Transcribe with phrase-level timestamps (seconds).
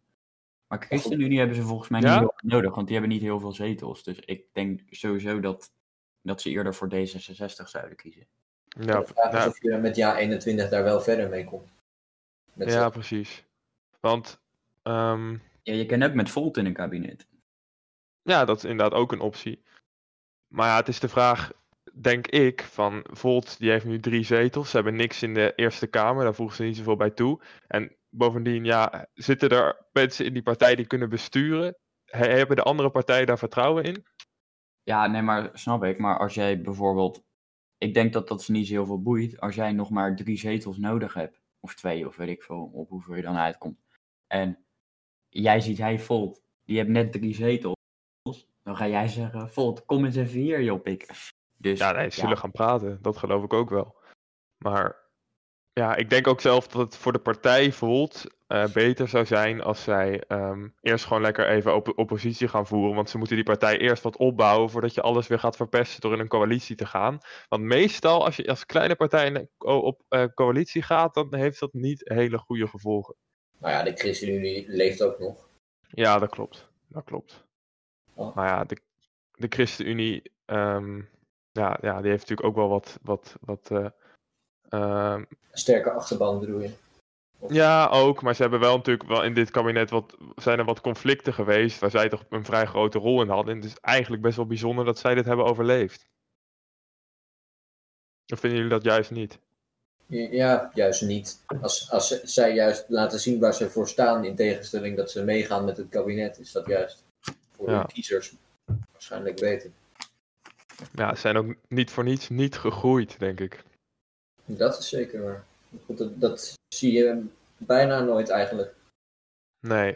[0.67, 3.53] Maar ChristenUnie hebben ze volgens mij niet heel nodig, want die hebben niet heel veel
[3.53, 4.03] zetels.
[4.03, 5.73] Dus ik denk sowieso dat,
[6.23, 8.27] dat ze eerder voor D66 zouden kiezen.
[8.65, 11.71] Ja, de vraag is of je met jaar 21 daar wel verder mee komt.
[12.55, 13.45] ja, precies.
[14.01, 14.41] Want...
[14.83, 15.43] Um...
[15.63, 17.27] Ja, je kan ook met Volt in een kabinet.
[18.23, 19.63] Ja, dat is inderdaad ook een optie.
[20.49, 21.53] Maar ja, het is de vraag,
[21.93, 24.71] denk ik, van Volt, die heeft nu drie zetels.
[24.71, 27.41] Ze hebben niks in de Eerste Kamer, daar voegen ze niet zoveel bij toe.
[27.67, 31.77] En bovendien, ja, zitten er mensen in die partij die kunnen besturen?
[32.05, 34.07] Hebben de andere partijen daar vertrouwen in?
[34.83, 35.99] Ja, nee, maar snap ik.
[35.99, 37.25] Maar als jij bijvoorbeeld,
[37.79, 39.41] ik denk dat dat ze niet zo heel veel boeit.
[39.41, 42.89] Als jij nog maar drie zetels nodig hebt, of twee, of weet ik veel, op
[42.89, 43.79] hoeveel je dan uitkomt.
[44.27, 44.65] En
[45.29, 47.77] jij ziet hij Volt, die heeft net drie zetels.
[48.63, 51.07] Dan ga jij zeggen, Volt, kom eens even hier, Joppik.
[51.57, 52.99] Dus, ja, nee, ze zullen gaan praten.
[53.03, 53.97] Dat geloof ik ook wel.
[54.65, 54.97] Maar
[55.73, 59.63] ja, ik denk ook zelf dat het voor de partij Volt uh, beter zou zijn
[59.63, 62.95] als zij um, eerst gewoon lekker even op oppositie gaan voeren.
[62.95, 66.13] Want ze moeten die partij eerst wat opbouwen voordat je alles weer gaat verpesten door
[66.13, 67.19] in een coalitie te gaan.
[67.49, 72.01] Want meestal als je als kleine partij op uh, coalitie gaat, dan heeft dat niet
[72.05, 73.15] hele goede gevolgen.
[73.59, 75.49] Nou ja, de ChristenUnie leeft ook nog.
[75.89, 76.69] Ja, dat klopt.
[76.89, 77.45] Dat klopt.
[78.15, 78.35] Oh.
[78.35, 78.77] Maar ja, de,
[79.33, 81.09] de ChristenUnie, um,
[81.53, 82.99] ja, ja, die heeft natuurlijk ook wel wat.
[83.03, 83.89] wat, wat uh,
[85.15, 86.71] um, Sterke achterban bedoel je?
[87.49, 88.23] Ja, ook.
[88.23, 91.79] Maar ze hebben wel natuurlijk wel in dit kabinet wat, zijn er wat conflicten geweest
[91.79, 93.55] waar zij toch een vrij grote rol in hadden.
[93.55, 96.07] En het is eigenlijk best wel bijzonder dat zij dit hebben overleefd.
[98.33, 99.39] Of vinden jullie dat juist niet?
[100.07, 101.43] Ja, juist niet.
[101.61, 105.65] Als, als zij juist laten zien waar ze voor staan, in tegenstelling dat ze meegaan
[105.65, 107.05] met het kabinet, is dat juist
[107.57, 107.83] voor ja.
[107.83, 108.35] de kiezers
[108.93, 109.71] waarschijnlijk beter.
[110.95, 113.63] Ja, ze zijn ook niet voor niets niet gegroeid, denk ik.
[114.45, 115.45] Dat is zeker waar.
[115.87, 117.25] Dat, dat zie je
[117.57, 118.75] bijna nooit eigenlijk.
[119.61, 119.95] Nee.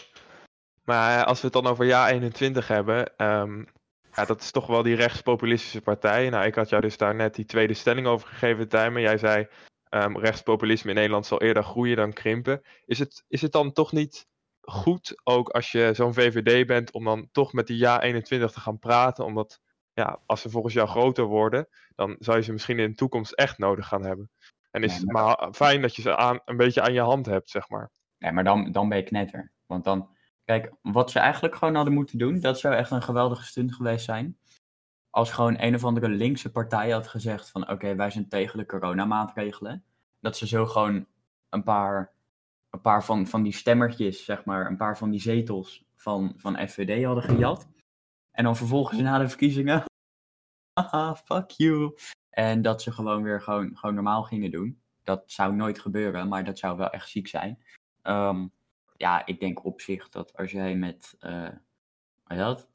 [0.84, 3.66] Maar als we het dan over jaar 21 hebben, um,
[4.14, 6.28] ja, dat is toch wel die rechtspopulistische partij.
[6.28, 9.02] Nou, ik had jou dus daar net die tweede stelling over gegeven, Tijmen.
[9.02, 9.46] Jij zei,
[9.90, 12.62] um, rechtspopulisme in Nederland zal eerder groeien dan krimpen.
[12.84, 14.26] Is het, is het dan toch niet
[14.60, 18.60] goed, ook als je zo'n VVD bent, om dan toch met die ja 21 te
[18.60, 19.24] gaan praten.
[19.24, 19.60] Omdat
[19.92, 23.32] ja, als ze volgens jou groter worden, dan zou je ze misschien in de toekomst
[23.32, 24.30] echt nodig gaan hebben.
[24.76, 27.50] En is het maar fijn dat je ze aan, een beetje aan je hand hebt,
[27.50, 27.90] zeg maar.
[28.18, 29.52] Nee, maar dan, dan ben je knetter.
[29.66, 30.08] Want dan,
[30.44, 34.04] kijk, wat ze eigenlijk gewoon hadden moeten doen, dat zou echt een geweldige stunt geweest
[34.04, 34.38] zijn.
[35.10, 38.66] Als gewoon een of andere linkse partij had gezegd van oké, wij zijn tegen de
[38.66, 39.84] coronamaatregelen.
[40.20, 41.06] Dat ze zo gewoon
[41.48, 42.14] een paar
[42.70, 46.68] een paar van, van die stemmertjes, zeg maar, een paar van die zetels van, van
[46.68, 47.68] FVD hadden gejat.
[48.30, 49.84] En dan vervolgens na de verkiezingen,
[50.80, 51.94] haha, fuck you.
[52.36, 54.80] En dat ze gewoon weer gewoon, gewoon normaal gingen doen.
[55.02, 57.58] Dat zou nooit gebeuren, maar dat zou wel echt ziek zijn.
[58.02, 58.52] Um,
[58.96, 61.48] ja, ik denk op zich dat als jij met, uh,
[62.24, 62.68] wat dat?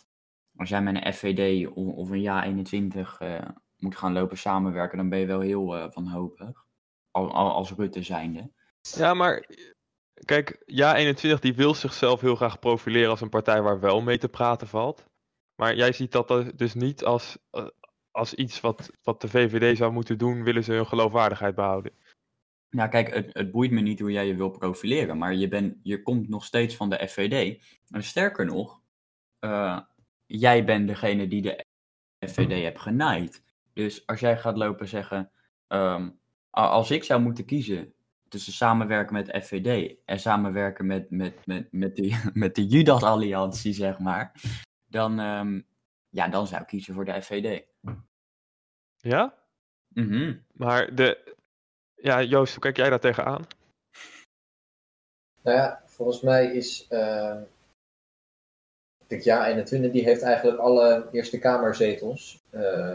[0.56, 3.40] Als jij met een FVD of, een JA 21 uh,
[3.78, 6.66] moet gaan lopen samenwerken, dan ben je wel heel uh, wanhopig.
[7.12, 8.52] Al, al, als Rutte zijnde.
[8.82, 9.46] Ja, maar
[10.26, 14.30] Kijk, Ja21 die wil zichzelf heel graag profileren als een partij waar wel mee te
[14.30, 15.06] praten valt.
[15.56, 17.66] Maar jij ziet dat dus niet als, eh,
[18.12, 21.92] als iets wat, wat de VVD zou moeten doen, willen ze hun geloofwaardigheid behouden.
[22.70, 25.76] Nou kijk, het, het boeit me niet hoe jij je wil profileren, maar je, bent
[25.84, 27.64] je komt nog steeds van de FVD.
[27.90, 28.82] En sterker nog,
[29.40, 29.80] uh,
[30.26, 31.66] jij bent degene die de
[32.28, 33.44] FVD hebt genaaid.
[33.74, 35.32] Dus als jij gaat lopen zeggen,
[35.68, 37.94] um, als ik zou moeten kiezen
[38.28, 44.00] tussen samenwerken met FVD en samenwerken met, met, met, met, die, met de Judas-alliantie, zeg
[44.00, 44.32] maar,
[44.88, 45.68] dan, um,
[46.10, 47.71] ja, dan zou ik kiezen voor de FVD.
[49.02, 49.34] Ja?
[49.88, 50.38] Mhm.
[50.54, 51.34] Maar de.
[51.96, 53.48] Ja, Joost, hoe kijk jij daar tegenaan?
[55.42, 56.88] Nou ja, volgens mij is.
[56.88, 57.42] eh
[59.08, 62.42] de Ja 21 die heeft eigenlijk alle Eerste Kamerzetels.
[62.50, 62.94] eh,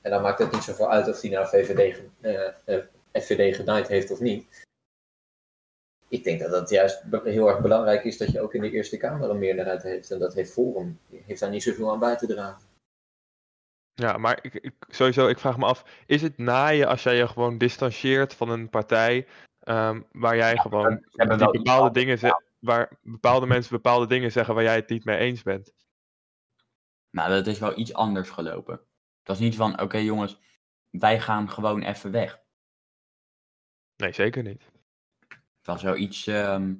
[0.00, 2.84] en dan maakt het niet zoveel uit of die nou VVD, ge- eh, eh,
[3.22, 4.64] FVD genaaid heeft of niet.
[6.08, 8.96] Ik denk dat het juist heel erg belangrijk is dat je ook in de Eerste
[8.96, 10.10] Kamer een meerderheid heeft.
[10.10, 11.00] En dat heeft Forum.
[11.08, 12.62] Die heeft daar niet zoveel aan bij te dragen.
[13.98, 17.28] Ja, maar ik, ik, sowieso, ik vraag me af, is het naaien als jij je
[17.28, 19.26] gewoon distancieert van een partij
[19.60, 22.18] ehm, waar jij gewoon die bepaalde dingen
[22.58, 25.74] waar bepaalde mensen bepaalde dingen zeggen waar jij het niet mee eens bent?
[27.10, 28.74] Nou, dat is wel iets anders gelopen.
[29.18, 30.40] Het was niet van, oké jongens,
[30.90, 32.40] wij gaan gewoon even weg.
[33.96, 34.70] Nee, zeker niet.
[35.28, 36.74] Het was wel iets, ehm,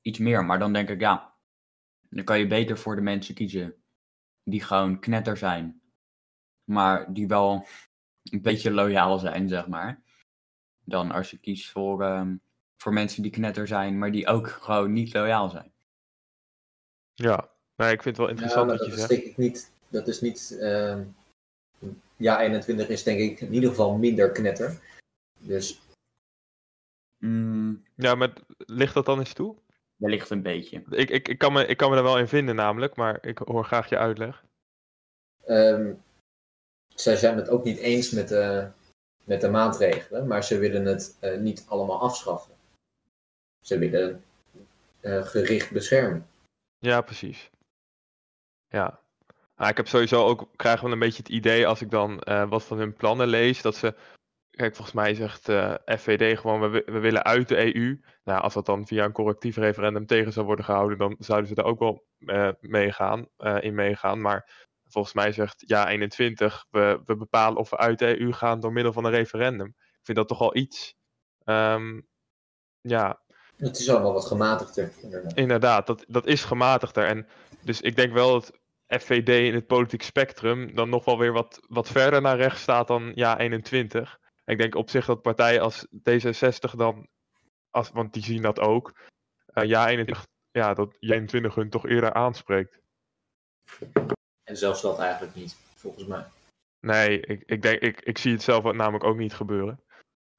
[0.00, 0.44] iets meer.
[0.44, 1.34] Maar dan denk ik, ja,
[2.08, 3.74] dan kan je beter voor de mensen kiezen
[4.44, 5.81] die gewoon knetter zijn.
[6.72, 7.66] Maar die wel
[8.30, 10.02] een beetje loyaal zijn, zeg maar.
[10.84, 12.36] Dan als je kiest voor, ehm,
[12.76, 15.72] voor mensen die knetter zijn, maar die ook gewoon niet loyaal zijn.
[17.14, 19.10] Ja, nee, ik vind het wel interessant wat dat je is zegt.
[19.10, 19.72] denk ik niet.
[19.88, 20.56] Dat is niet.
[20.60, 21.04] ehm,
[22.16, 24.80] ja, 21 is denk ik in ieder geval minder knetter.
[25.38, 25.80] Dus
[27.18, 29.56] Mm, Ja, maar ligt dat dan eens toe?
[29.96, 30.82] wellicht een beetje.
[30.90, 33.38] Ik, ik, ik, kan me, ik kan me er wel in vinden namelijk, maar ik
[33.38, 34.44] hoor graag je uitleg.
[35.46, 35.94] ehm,
[36.94, 38.70] zij zijn het ook niet eens met de,
[39.24, 42.54] met de maatregelen, maar ze willen het eh, niet allemaal afschaffen.
[43.60, 44.24] Ze willen
[45.00, 46.26] eh, gericht beschermen.
[46.78, 47.50] Ja, precies.
[48.68, 49.00] Ja.
[49.54, 52.48] Ah, ik heb sowieso ook, krijg wel een beetje het idee als ik dan eh,
[52.48, 53.94] wat van hun plannen lees, dat ze,
[54.50, 55.42] kijk, volgens mij zegt
[56.00, 58.00] FVD gewoon, we, we willen uit de EU.
[58.24, 61.54] Nou, als dat dan via een correctief referendum tegen zou worden gehouden, dan zouden ze
[61.54, 62.04] daar ook wel
[62.60, 63.28] meegaan,
[63.60, 64.20] in meegaan.
[64.20, 68.60] Maar volgens mij zegt ja 21, we, we bepalen of we uit de EU gaan
[68.60, 69.66] door middel van een referendum.
[69.76, 70.94] Ik vind dat toch al iets.
[71.44, 72.00] Ehm,
[72.80, 73.22] ja,
[73.56, 74.92] Het is allemaal wat gematigder.
[75.02, 75.36] inderdaad.
[75.36, 77.06] Inderdaad, dat, dat is gematigder.
[77.06, 77.26] En
[77.60, 78.52] dus ik denk wel dat
[79.00, 82.86] FVD in het politiek spectrum dan nog wel weer wat, wat verder naar rechts staat
[82.86, 84.20] dan ja 21.
[84.44, 87.08] Ik denk op zich dat partijen als D66 dan,
[87.70, 88.92] als, want die zien dat ook,
[89.46, 92.80] eh, ja 21, ja, dat ja 21 hun toch eerder aanspreekt.
[94.52, 96.24] En zelfs dat eigenlijk niet, volgens mij.
[96.80, 99.82] Nee, ik, ik, denk, ik, ik zie het zelf namelijk ook niet gebeuren.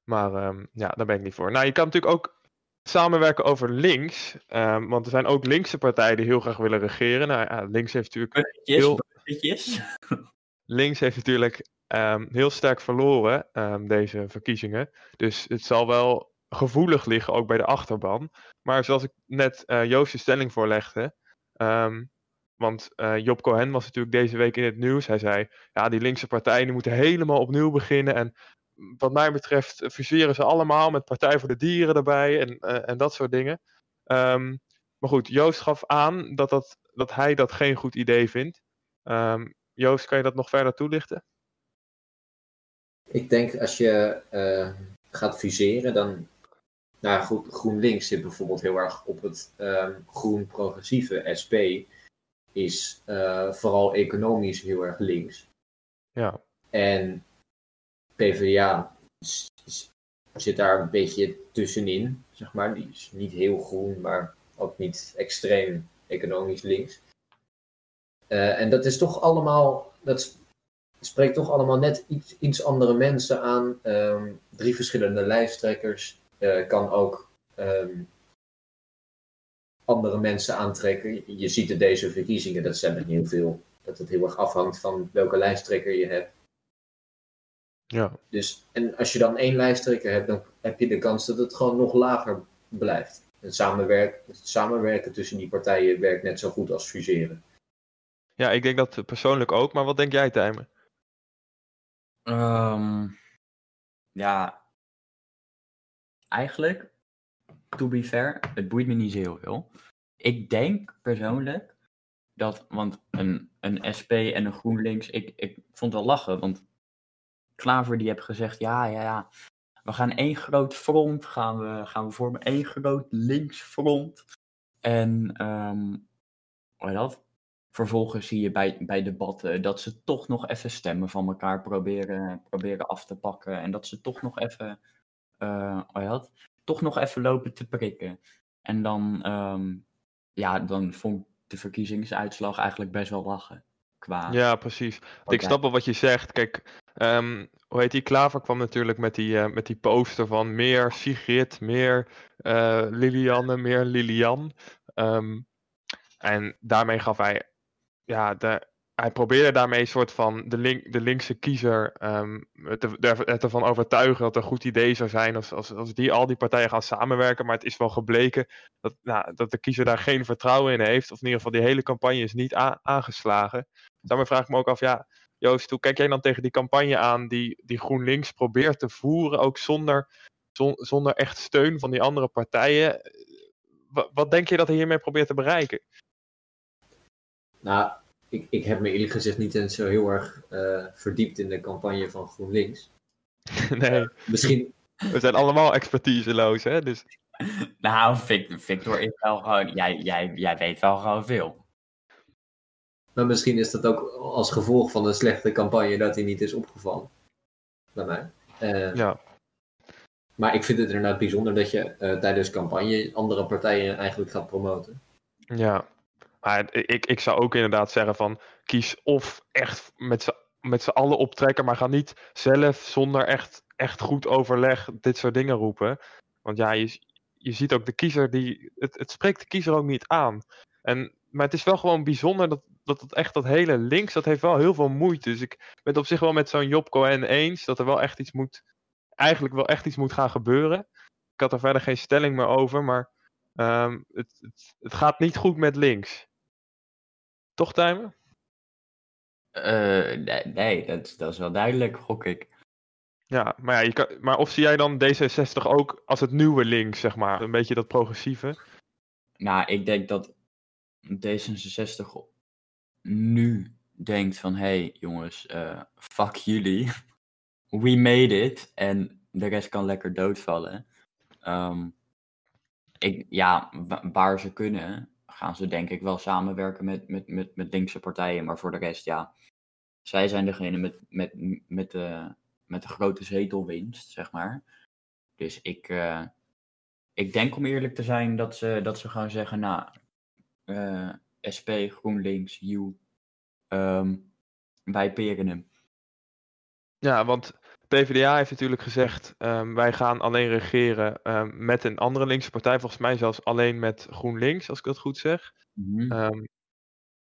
[0.04, 1.50] Maar ehm, ja, daar ben ik niet voor.
[1.50, 2.40] Nou, je kan natuurlijk ook
[2.88, 4.36] samenwerken over links.
[4.46, 7.28] ehm, want er zijn ook linkse partijen die heel graag willen regeren.
[7.28, 8.98] Nou ja, links heeft natuurlijk Heel-
[10.64, 13.46] links heeft natuurlijk ehm, heel sterk verloren
[13.88, 14.90] deze verkiezingen.
[15.16, 18.30] Dus het zal wel gevoelig liggen, ook bij de achterban.
[18.62, 21.14] Maar zoals ik net eh Joost's stelling voorlegde.
[22.56, 25.06] Want eh, Job Cohen was natuurlijk deze week in het nieuws.
[25.06, 28.14] Hij zei, ja, die linkse partijen moeten helemaal opnieuw beginnen.
[28.14, 28.34] En
[28.98, 32.96] wat mij betreft fuseren ze allemaal met Partij voor de Dieren erbij en, eh, en
[32.96, 33.60] dat soort dingen.
[34.04, 34.56] Ehm,
[34.98, 38.62] maar goed, Joost gaf aan dat, dat, dat hij dat geen goed idee vindt.
[39.02, 41.24] Ehm, Joost, kan je dat nog verder toelichten?
[43.06, 44.70] Ik denk als je eh,
[45.10, 46.28] gaat fuseren, dan.
[47.00, 51.30] Nou goed, GroenLinks zit bijvoorbeeld heel erg op het ehm, groen-progressieve.
[51.40, 51.54] SP
[52.54, 55.46] is eh, vooral economisch heel erg links.
[56.12, 57.24] Ja, En
[58.16, 58.96] PvdA
[60.34, 62.74] zit daar een beetje tussenin, zeg maar.
[62.74, 67.00] Die is niet heel groen, maar ook niet extreem economisch links.
[68.26, 70.38] Eh, en dat is toch allemaal, dat
[71.00, 73.78] spreekt toch allemaal net iets, iets andere mensen aan.
[73.82, 78.02] Ehm, drie verschillende lijsttrekkers eh, kan ook ehm,
[79.84, 81.38] andere mensen aantrekken.
[81.38, 84.80] Je ziet in deze verkiezingen, dat zijn er heel veel, dat het heel erg afhangt
[84.80, 86.32] van welke lijsttrekker je hebt.
[87.86, 88.12] ja.
[88.28, 91.54] Dus, en als je dan één lijsttrekker hebt, dan heb je de kans dat het
[91.54, 93.22] gewoon nog lager blijft.
[93.40, 97.42] Het, samenwerk, het samenwerken tussen die partijen werkt net zo goed als fuseren.
[98.34, 99.72] ja, ik denk dat persoonlijk ook.
[99.72, 100.68] Maar wat denk jij, Tijmen?
[102.22, 103.06] Ehm,
[104.12, 104.62] ja,
[106.28, 106.90] eigenlijk,
[107.76, 109.70] to be fair, het boeit me niet zo heel veel.
[110.16, 111.76] Ik denk persoonlijk
[112.34, 116.64] dat, want een, een SP en een GroenLinks, ik, ik vond wel lachen, want
[117.54, 119.28] Klaver die heeft gezegd, ja, ja, ja,
[119.84, 124.24] we gaan één groot front, gaan we, gaan we vormen, één groot linksfront.
[124.80, 125.34] En,
[126.76, 127.22] heet dat?
[127.70, 132.42] Vervolgens zie je bij, bij debatten dat ze toch nog even stemmen van elkaar proberen,
[132.42, 133.60] proberen af te pakken.
[133.60, 134.80] En dat ze toch nog even,
[135.92, 136.30] heet dat?
[136.64, 138.20] Toch nog even lopen te prikken.
[138.62, 139.74] En dan, ehm,
[140.32, 143.64] ja, dan vond ik de verkiezingsuitslag eigenlijk best wel lachen.
[143.98, 144.98] Qua Ja, precies.
[145.26, 146.32] Ik snap wel wat je zegt.
[146.32, 148.02] Kijk, Ehm, hoe heet die?
[148.02, 153.56] Klaver kwam natuurlijk met die, eh, met die poster van meer Sigrid, meer eh, Lilianne,
[153.56, 154.52] meer Lilian.
[154.94, 155.40] Ehm,
[156.18, 157.42] en daarmee gaf hij,
[158.04, 161.92] ja, de, hij probeerde daarmee een soort van de, link, de linkse kiezer
[163.00, 166.12] er- het ervan overtuigen dat het een goed idee zou zijn als, als, als die,
[166.12, 167.46] al die partijen gaan samenwerken.
[167.46, 168.46] Maar het is wel gebleken
[168.80, 171.10] dat, nou, dat de kiezer daar geen vertrouwen in heeft.
[171.10, 173.66] Of in ieder geval die hele campagne is niet aangeslagen.
[174.00, 175.06] Daarmee vraag ik me ook af, ja,
[175.38, 179.38] Joost, hoe kijk jij dan tegen die campagne aan die, die GroenLinks probeert te voeren,
[179.38, 180.08] ook zonder,
[180.52, 183.00] zon- zonder echt steun van die andere partijen?
[184.14, 185.80] Wat denk je dat hij hiermee probeert te bereiken?
[187.60, 187.92] Nou,
[188.34, 191.60] ik, ik heb me eerlijk gezegd niet eens zo heel erg eh, verdiept in de
[191.60, 192.90] campagne van GroenLinks.
[193.78, 196.80] nee, Misschien, we zijn allemaal expertiseloos, hè?
[196.82, 197.04] Dus
[197.80, 201.64] Nou, Vic- Victor is wel gewoon, jij, jij, jij weet wel gewoon veel.
[203.12, 206.52] maar misschien is dat ook als gevolg van een slechte campagne dat hij niet is
[206.54, 207.08] opgevallen.
[207.92, 208.30] Bij mij.
[208.58, 209.20] Eh, ja.
[210.34, 214.46] Maar ik vind het inderdaad bijzonder dat je eh, tijdens campagne andere partijen eigenlijk gaat
[214.46, 215.00] promoten.
[215.36, 215.86] Ja,
[216.44, 221.18] maar ik, ik zou ook inderdaad zeggen van kies of echt met z'n met allen
[221.18, 225.98] optrekken, maar ga niet zelf zonder echt, echt goed overleg dit soort dingen roepen.
[226.40, 227.00] Want ja, je,
[227.34, 230.42] je ziet ook de kiezer, die, het, het spreekt de kiezer ook niet aan.
[230.82, 234.24] En, maar het is wel gewoon bijzonder dat, dat het echt dat hele links, dat
[234.24, 235.30] heeft wel heel veel moeite.
[235.30, 238.18] Dus ik ben op zich wel met zo'n Job Cohen eens, dat er wel echt
[238.20, 238.62] iets moet,
[239.14, 240.78] eigenlijk wel echt iets moet gaan gebeuren.
[241.34, 243.12] Ik had er verder geen stelling meer over, maar
[243.54, 244.40] Ehm, het,
[244.78, 246.26] het gaat niet goed met links.
[247.54, 248.14] Toch, Tijmen?
[249.50, 252.48] Eh, nee, nee dat, is- dat is wel duidelijk, gok ik.
[253.26, 256.64] Ja, maar, ja, je kan, maar of zie jij dan D66 ook als het nieuwe
[256.64, 257.40] links, zeg maar?
[257.42, 258.56] Een beetje dat progressieve?
[259.36, 260.32] Nou, ik denk dat
[261.14, 262.06] D66
[263.02, 266.90] nu denkt van, hé hey, jongens, eh, fuck jullie.
[267.84, 268.72] We made it.
[268.74, 270.86] En de rest kan lekker doodvallen.
[271.40, 271.88] Ehm,
[272.98, 277.56] ik, ja, wa- waar ze kunnen, gaan ze denk ik wel samenwerken met, met, met,
[277.56, 278.44] met linkse partijen.
[278.44, 279.34] Maar voor de rest, ja,
[280.02, 281.32] zij zijn degene met, met,
[281.68, 284.64] met, de, met de grote zetelwinst, zeg maar.
[285.34, 286.22] Dus ik, eh,
[287.12, 289.88] ik denk om eerlijk te zijn dat ze, dat ze gaan zeggen, nou,
[290.64, 291.10] eh,
[291.56, 292.98] SP, GroenLinks, U,
[293.68, 294.16] ehm,
[294.84, 295.70] wij peren hem.
[296.98, 297.58] Ja, want
[297.94, 302.80] PvdA heeft natuurlijk gezegd, ehm, wij gaan alleen regeren ehm, met een andere linkse partij.
[302.80, 305.52] Volgens mij zelfs alleen met GroenLinks, als ik dat goed zeg.
[305.72, 306.12] Mhm.
[306.12, 306.44] Ehm,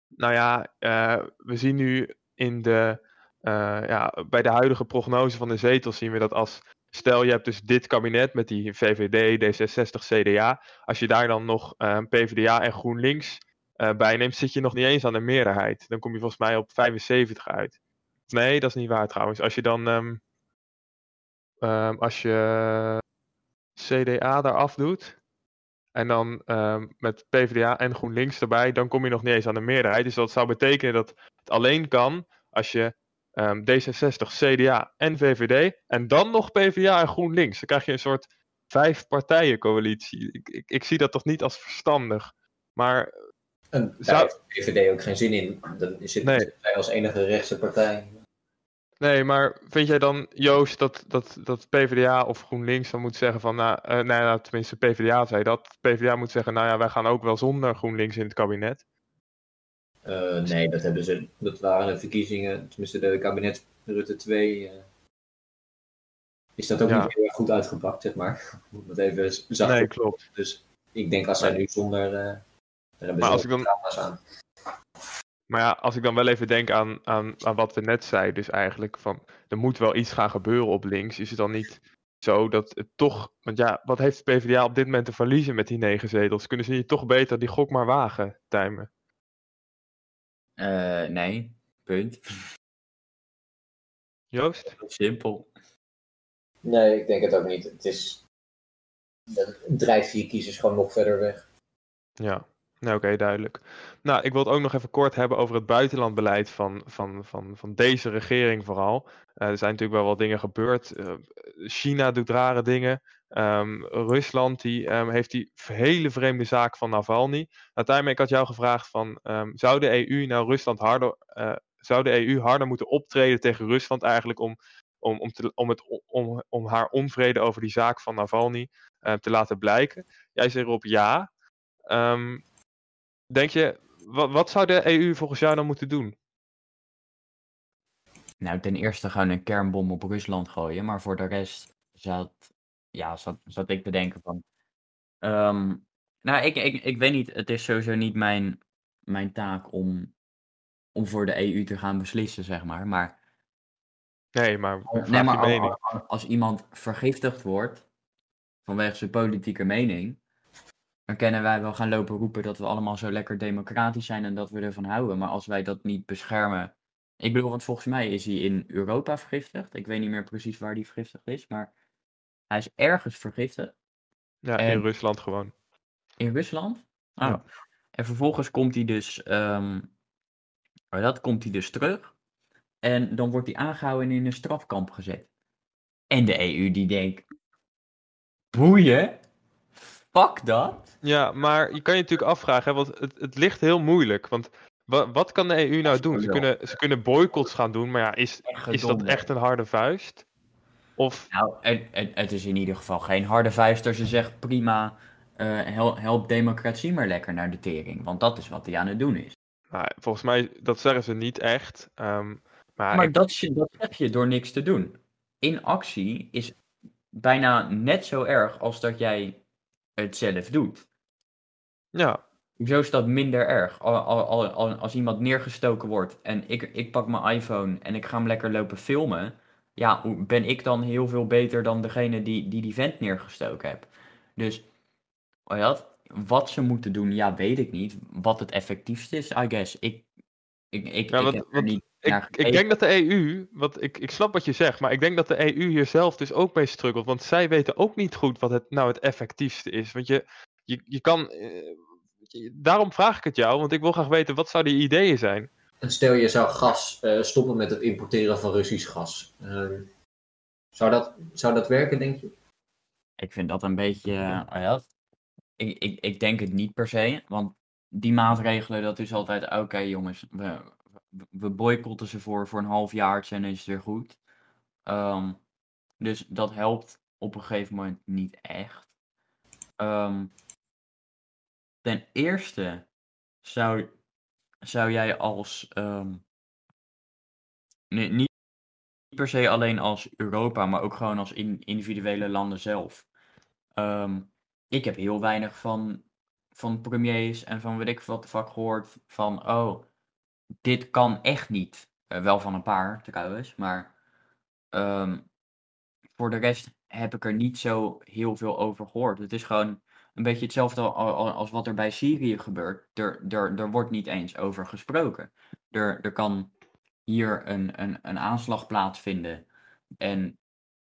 [0.08, 3.08] nou ja, eh, we zien nu in de,
[3.40, 7.32] eh, ja, bij de huidige prognose van de zetels zien we dat als, stel je
[7.32, 11.76] hebt dus dit kabinet met die VVD, D66, CDA, als je daar dan nog
[12.10, 13.38] PvdA en GroenLinks
[13.74, 15.86] eh bij neemt, zit je nog niet eens aan de meerderheid.
[15.88, 17.80] Dan kom je volgens mij op 75 uit.
[18.28, 19.42] Nee, dat is niet waar trouwens.
[19.42, 19.88] Als je dan,
[21.64, 22.98] ehm, als je
[23.80, 25.22] CDA daar doet,
[25.92, 29.54] en dan ehm, met PvdA en GroenLinks erbij, dan kom je nog niet eens aan
[29.54, 30.04] de meerderheid.
[30.04, 32.96] Dus dat zou betekenen dat het alleen kan als je
[33.32, 37.60] ehm, D66, CDA en VVD en dan nog PvdA en GroenLinks.
[37.60, 38.36] Dan krijg je een soort
[38.68, 40.32] vijf partijen coalitie.
[40.32, 42.34] Ik, ik, ik zie dat toch niet als verstandig.
[42.74, 43.14] Maar
[43.70, 45.60] En daar Zou- heeft de VVD ook geen zin in.
[45.78, 46.54] Dan zit Nee.
[46.76, 48.08] als enige rechtse partij.
[49.04, 53.42] Nee, maar vind jij dan, Joost, dat, dat, dat PvdA of GroenLinks dan moet zeggen
[53.42, 56.90] van, nou, eh, nou ja, tenminste PvdA zei dat, PvdA moet zeggen, nou ja, wij
[56.90, 58.86] gaan ook wel zonder GroenLinks in het kabinet.
[60.02, 61.28] Eh, nee, dat hebben ze.
[61.38, 64.68] Dat waren de verkiezingen, tenminste de kabinet Rutte 2.
[64.70, 64.74] eh,
[66.56, 67.04] is dat ook Ja.
[67.04, 68.60] niet heel erg goed uitgepakt, zeg maar.
[68.72, 70.30] Om het even zacht Nee, klopt.
[70.34, 72.12] Dus ik denk als zij nu zonder.
[72.12, 72.44] daar
[72.98, 74.20] hebben Maar ze als wel ik dan- aan.
[75.54, 78.34] Maar ja, als ik dan wel even denk aan, aan, aan wat we net zeiden,
[78.34, 81.20] dus eigenlijk van er moet wel iets gaan gebeuren op links.
[81.20, 81.82] Is het dan niet
[82.18, 85.56] zo dat het toch, want ja, wat heeft de PvdA op dit moment te verliezen
[85.56, 86.48] met die negen zetels?
[86.48, 88.92] Kunnen ze niet toch beter die gok maar wagen, Tijmen?
[90.54, 92.20] Eh, nee, punt.
[94.36, 94.76] Joost?
[94.88, 95.52] Simpel.
[96.60, 97.64] Nee, ik denk het ook niet.
[97.64, 98.26] Het is.
[99.24, 101.50] Dat drijft je kiezers gewoon nog verder weg.
[102.14, 102.48] Ja,
[102.84, 103.60] nou oké, duidelijk.
[104.02, 107.58] Nou, ik wil het ook nog even kort hebben over het buitenlandbeleid van, van, van,
[107.58, 109.08] van deze regering vooral.
[109.34, 110.92] Eh, er zijn natuurlijk wel wat dingen gebeurd.
[110.92, 111.14] Eh,
[111.56, 113.02] China doet rare dingen.
[113.28, 117.48] Ehm, Rusland die, ehm, heeft die hele vreemde zaak van Navalny.
[117.74, 122.28] Uiteindelijk had jou gevraagd van, ehm, zou de EU nou Rusland harder, eh, zou de
[122.28, 124.56] EU harder moeten optreden tegen Rusland eigenlijk om,
[125.00, 128.70] om, om, te, om, het, om, om haar onvrede over die zaak van Navalny
[129.20, 130.06] te laten blijken?
[130.34, 131.32] Jij zegt erop ja.
[131.84, 132.38] Ehm,
[133.34, 136.18] denk je, wat, wat zou de EU volgens jou dan moeten doen?
[138.38, 142.54] Nou, ten eerste gewoon een kernbom op Rusland gooien, maar voor de rest zat,
[142.90, 144.44] ja, zat, zat ik te denken van.
[145.20, 145.76] ehm,
[146.22, 148.60] nou, ik, ik, ik weet niet, het is sowieso niet mijn,
[149.00, 150.16] mijn taak om,
[150.92, 152.88] om voor de EU te gaan beslissen, zeg maar.
[152.88, 153.22] Maar,
[154.32, 155.78] Nee, maar nee, maar je al- mening.
[155.80, 157.90] al- als iemand vergiftigd wordt
[158.64, 160.20] vanwege zijn politieke mening,
[161.06, 164.36] dan kunnen wij wel gaan lopen roepen dat we allemaal zo lekker democratisch zijn en
[164.36, 165.18] dat we ervan houden.
[165.18, 166.76] Maar als wij dat niet beschermen.
[167.16, 169.76] Ik bedoel, want volgens mij is hij in Europa vergiftigd.
[169.76, 171.74] Ik weet niet meer precies waar hij vergiftigd is, maar
[172.48, 173.74] hij is ergens vergiftigd.
[174.40, 175.54] Ja, in Rusland gewoon.
[176.16, 176.78] In Rusland?
[177.16, 177.28] Oh.
[177.28, 177.44] Ja.
[177.92, 179.24] En vervolgens komt hij dus,
[180.90, 182.16] maar dat komt hij dus terug.
[182.80, 185.28] En dan wordt hij aangehouden en in een strafkamp gezet.
[186.08, 187.36] En de EU die denkt,
[188.50, 189.20] boeien,
[190.14, 190.98] fuck dat.
[191.02, 194.28] Ja, maar je kan je natuurlijk afvragen, hè, want het, het ligt heel moeilijk.
[194.28, 194.50] Want
[194.86, 196.20] wa- wat kan de EU nou doen?
[196.22, 199.66] Ze kunnen, ze kunnen boycotts gaan doen, maar ja, is, is dat echt een harde
[199.66, 200.26] vuist?
[200.96, 204.40] Of, Nou, het, het, het is in ieder geval geen harde vuist als je zegt,
[204.40, 204.96] prima,
[205.36, 208.04] eh, hel- help democratie maar lekker naar de tering.
[208.04, 209.34] Want dat is wat hij aan het doen is.
[209.70, 211.90] nou, volgens mij, dat zeggen ze niet echt.
[211.96, 212.28] ehm,
[212.76, 214.96] maar Maar ik- dat, dat zeg je door niks te doen.
[215.40, 216.54] Inactie is
[217.10, 219.38] bijna net zo erg als dat jij
[219.94, 220.88] het zelf doet.
[221.90, 223.80] ja, Hoezo is dat minder erg?
[223.80, 227.96] Al, al, al, al- als iemand neergestoken wordt en ik, ik pak mijn iPhone en
[227.96, 229.34] ik ga hem lekker lopen filmen.
[229.74, 233.88] Ja, ben ik dan heel veel beter dan degene die die, die vent neergestoken heeft?
[234.36, 234.64] Dus,
[236.08, 237.98] wat ze moeten doen, ja, weet ik niet.
[238.12, 239.80] Wat het effectiefste is, I guess.
[239.80, 240.06] Ik,
[240.70, 243.82] ik, ik, Ja, ik wat- heb wat- niet ik, ik denk dat de EU, wat
[243.82, 246.34] ik, ik snap wat je zegt, maar ik denk dat de EU hier zelf dus
[246.34, 247.06] ook mee struggelt.
[247.06, 249.92] Want zij weten ook niet goed wat het nou het effectiefste is.
[249.92, 250.26] Want je,
[250.64, 251.50] je, je kan, eh,
[252.18, 255.18] je- daarom vraag ik het jou, want ik wil graag weten, wat zouden die ideeën
[255.18, 255.50] zijn?
[255.80, 259.34] En stel je zou gas eh, stoppen met het importeren van Russisch gas.
[259.42, 259.82] Ehm,
[260.70, 262.32] zou, dat, zou dat werken, denk je?
[263.16, 264.12] Ik vind dat een beetje.
[264.14, 264.82] eh, oh ja,
[265.56, 267.24] ik, ik, ik denk het niet per se.
[267.28, 267.54] Want
[267.90, 269.50] die maatregelen, dat is altijd.
[269.52, 270.58] Oké, jongens, we,
[271.30, 274.20] we- boycotten ze voor, voor een half jaar en is het weer goed.
[274.84, 275.34] Ehm,
[275.98, 278.90] dus dat helpt op een gegeven moment niet echt.
[279.76, 280.26] Ehm,
[281.82, 282.88] ten eerste
[283.42, 283.90] zou,
[284.60, 285.68] zou jij als.
[287.88, 288.32] nee, niet
[289.16, 293.08] per se alleen als Europa, maar ook gewoon als in, individuele landen zelf.
[294.68, 296.04] Ik heb heel weinig van,
[296.50, 299.84] van premiers en van weet ik wat de fuck gehoord van, oh,
[300.62, 301.92] dit kan echt niet.
[302.08, 303.96] Eh, wel van een paar trouwens, maar
[304.70, 305.20] ehm,
[306.16, 309.20] voor de rest heb ik er niet zo heel veel over gehoord.
[309.20, 309.82] Het is gewoon
[310.14, 312.90] een beetje hetzelfde al- al- als wat er bij Syrië gebeurt.
[312.94, 315.32] Er, er, er wordt niet eens over gesproken.
[315.70, 316.52] Er, er kan
[317.04, 319.46] hier een, een, een aanslag plaatsvinden.
[319.98, 320.38] En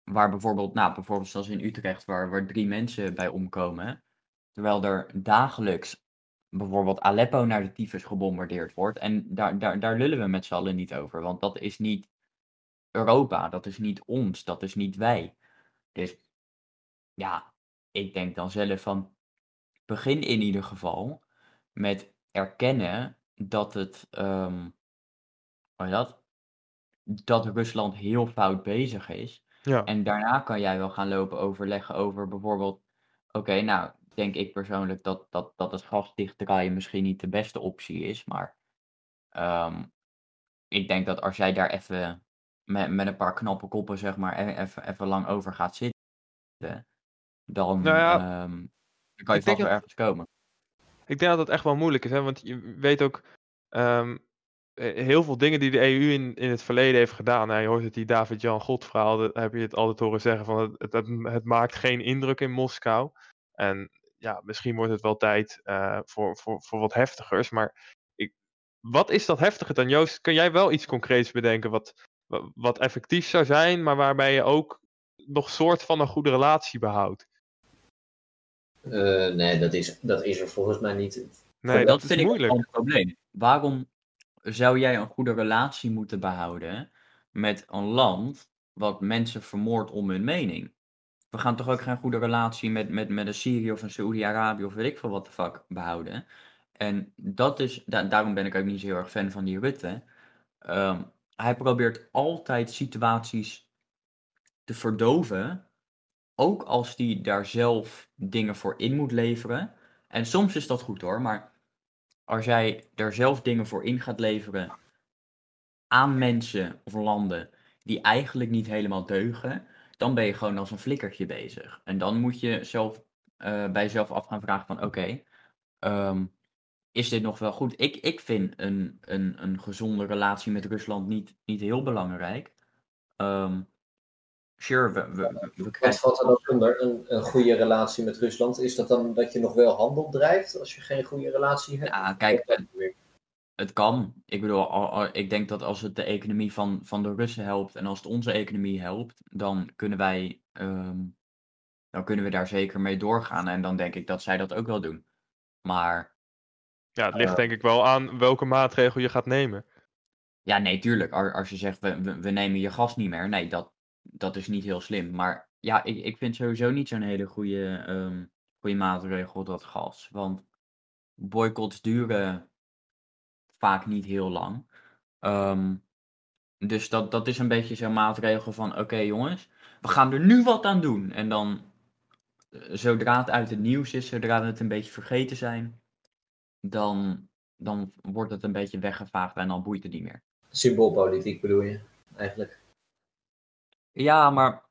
[0.04, 4.02] waar bijvoorbeeld, nou, bijvoorbeeld zoals in Utrecht, waar, waar drie mensen bij omkomen.
[4.52, 6.02] Terwijl er dagelijks
[6.50, 8.98] bijvoorbeeld Aleppo naar de tyfus gebombardeerd wordt.
[8.98, 11.22] En daar, daar, daar lullen we met z'n allen niet over.
[11.22, 12.08] Want dat is niet
[12.90, 15.34] Europa, dat is niet ons, dat is niet wij.
[15.92, 16.16] Dus
[17.14, 17.52] ja,
[17.90, 19.14] ik denk dan zelf van,
[19.84, 21.22] begin in ieder geval
[21.72, 24.68] met erkennen dat het, ehm,
[25.74, 26.18] hoe heet dat?
[27.02, 29.44] Dat Rusland heel fout bezig is.
[29.62, 32.82] Ja, En daarna kan jij wel gaan lopen overleggen over bijvoorbeeld,
[33.30, 37.60] oké, nou, denk ik persoonlijk dat, dat, dat het gas dichtdraaien misschien niet de beste
[37.60, 38.56] optie is, maar
[39.28, 39.84] ehm,
[40.68, 42.24] ik denk dat als jij daar even
[42.64, 46.86] met, met een paar knappe koppen, zeg maar, e- even, even lang over gaat zitten,
[47.44, 48.50] dan, Nou ja, ehm,
[49.14, 50.28] dan kan je vast wel dat- ergens komen.
[51.06, 52.22] ik denk dat dat echt wel moeilijk is, hè?
[52.22, 53.22] want je weet ook
[53.68, 54.16] ehm,
[54.74, 57.48] eh, heel veel dingen die de EU in, in het verleden heeft gedaan.
[57.48, 60.76] Nou, je hoort het die David-Jan God verhaal, heb je het altijd horen zeggen van
[60.78, 63.10] het, het, het maakt geen indruk in Moskou.
[63.54, 68.32] En ja, misschien wordt het wel tijd eh, voor, voor, voor wat heftigers, maar ik,
[68.80, 70.20] wat is dat heftige dan Joost?
[70.20, 71.92] Kun jij wel iets concreets bedenken wat,
[72.26, 74.80] wa- wat effectief zou zijn, maar waarbij je ook
[75.26, 77.28] nog soort van een goede relatie behoudt?
[78.80, 81.26] Eh, nee, dat is, dat is er volgens mij niet.
[81.60, 82.52] Nee, dat, dat, vind ik moeilijk.
[82.52, 83.16] een probleem.
[83.30, 83.88] Waarom
[84.42, 86.90] zou jij een goede relatie moeten behouden
[87.30, 90.72] met een land wat mensen vermoordt om hun mening?
[91.30, 94.64] We gaan toch ook geen goede relatie met, met, met een Syrië of een Saoedi-Arabië
[94.64, 96.26] of weet ik veel wat de fuck behouden.
[96.72, 99.60] En dat is, da- daarom ben ik ook niet zo heel erg fan van die
[99.60, 100.02] Rutte.
[100.58, 101.02] Ehm,
[101.36, 103.70] hij probeert altijd situaties
[104.64, 105.66] te verdoven,
[106.34, 109.72] ook als hij daar zelf dingen voor in moet leveren.
[110.08, 111.52] En soms is dat goed hoor, maar
[112.24, 114.72] als jij er zelf dingen voor in gaat leveren
[115.86, 117.50] aan mensen of landen
[117.82, 119.66] die eigenlijk niet helemaal deugen,
[120.00, 121.80] dan ben je gewoon als een flikkertje bezig.
[121.84, 123.02] En dan moet je zelf
[123.36, 125.22] eh, bij jezelf af gaan vragen van oké,
[125.78, 126.24] ehm,
[126.92, 127.74] is dit nog wel goed?
[127.76, 132.52] Ik, ik vind een, een, een gezonde relatie met Rusland niet, niet heel belangrijk.
[133.16, 133.60] Ehm,
[134.56, 136.00] sure, we, we, we, we Wat krijgen...
[136.00, 138.60] valt er dan onder een, een goede relatie met Rusland?
[138.60, 141.90] Is dat dan dat je nog wel handel drijft als je geen goede relatie hebt?
[141.90, 142.60] Ja, kijk,
[143.60, 144.14] Het kan.
[144.24, 147.86] Ik bedoel, ik denk dat als het de economie van, van de Russen helpt en
[147.86, 150.98] als het onze economie helpt, dan kunnen wij, ehm,
[151.90, 153.48] dan kunnen we daar zeker mee doorgaan.
[153.48, 155.04] En dan denk ik dat zij dat ook wel doen.
[155.60, 156.14] Maar
[156.92, 157.34] Ja, het ligt Ja.
[157.34, 159.64] denk ik wel aan welke maatregel je gaat nemen.
[160.42, 161.12] ja, nee, tuurlijk.
[161.12, 163.28] Als je zegt, we, we, we nemen je gas niet meer.
[163.28, 165.10] Nee, dat, dat is niet heel slim.
[165.10, 168.24] Maar ja, ik, ik vind sowieso niet zo'n hele goede, ehm,
[168.58, 170.08] goede maatregel dat gas.
[170.12, 170.44] Want
[171.14, 172.49] boycotts duren
[173.60, 174.64] vaak niet heel lang.
[175.20, 175.74] Ehm,
[176.58, 179.48] dus dat, dat is een beetje zo'n maatregel van: oké jongens,
[179.80, 181.12] we gaan er nu wat aan doen.
[181.12, 181.60] En dan,
[182.50, 185.80] eh, zodra het uit het nieuws is, zodra we het een beetje vergeten zijn,
[186.60, 190.22] dan, dan wordt het een beetje weggevaagd en dan boeit het niet meer.
[190.50, 191.80] Symboolpolitiek bedoel je,
[192.16, 192.62] eigenlijk.
[193.92, 194.64] Ja, maar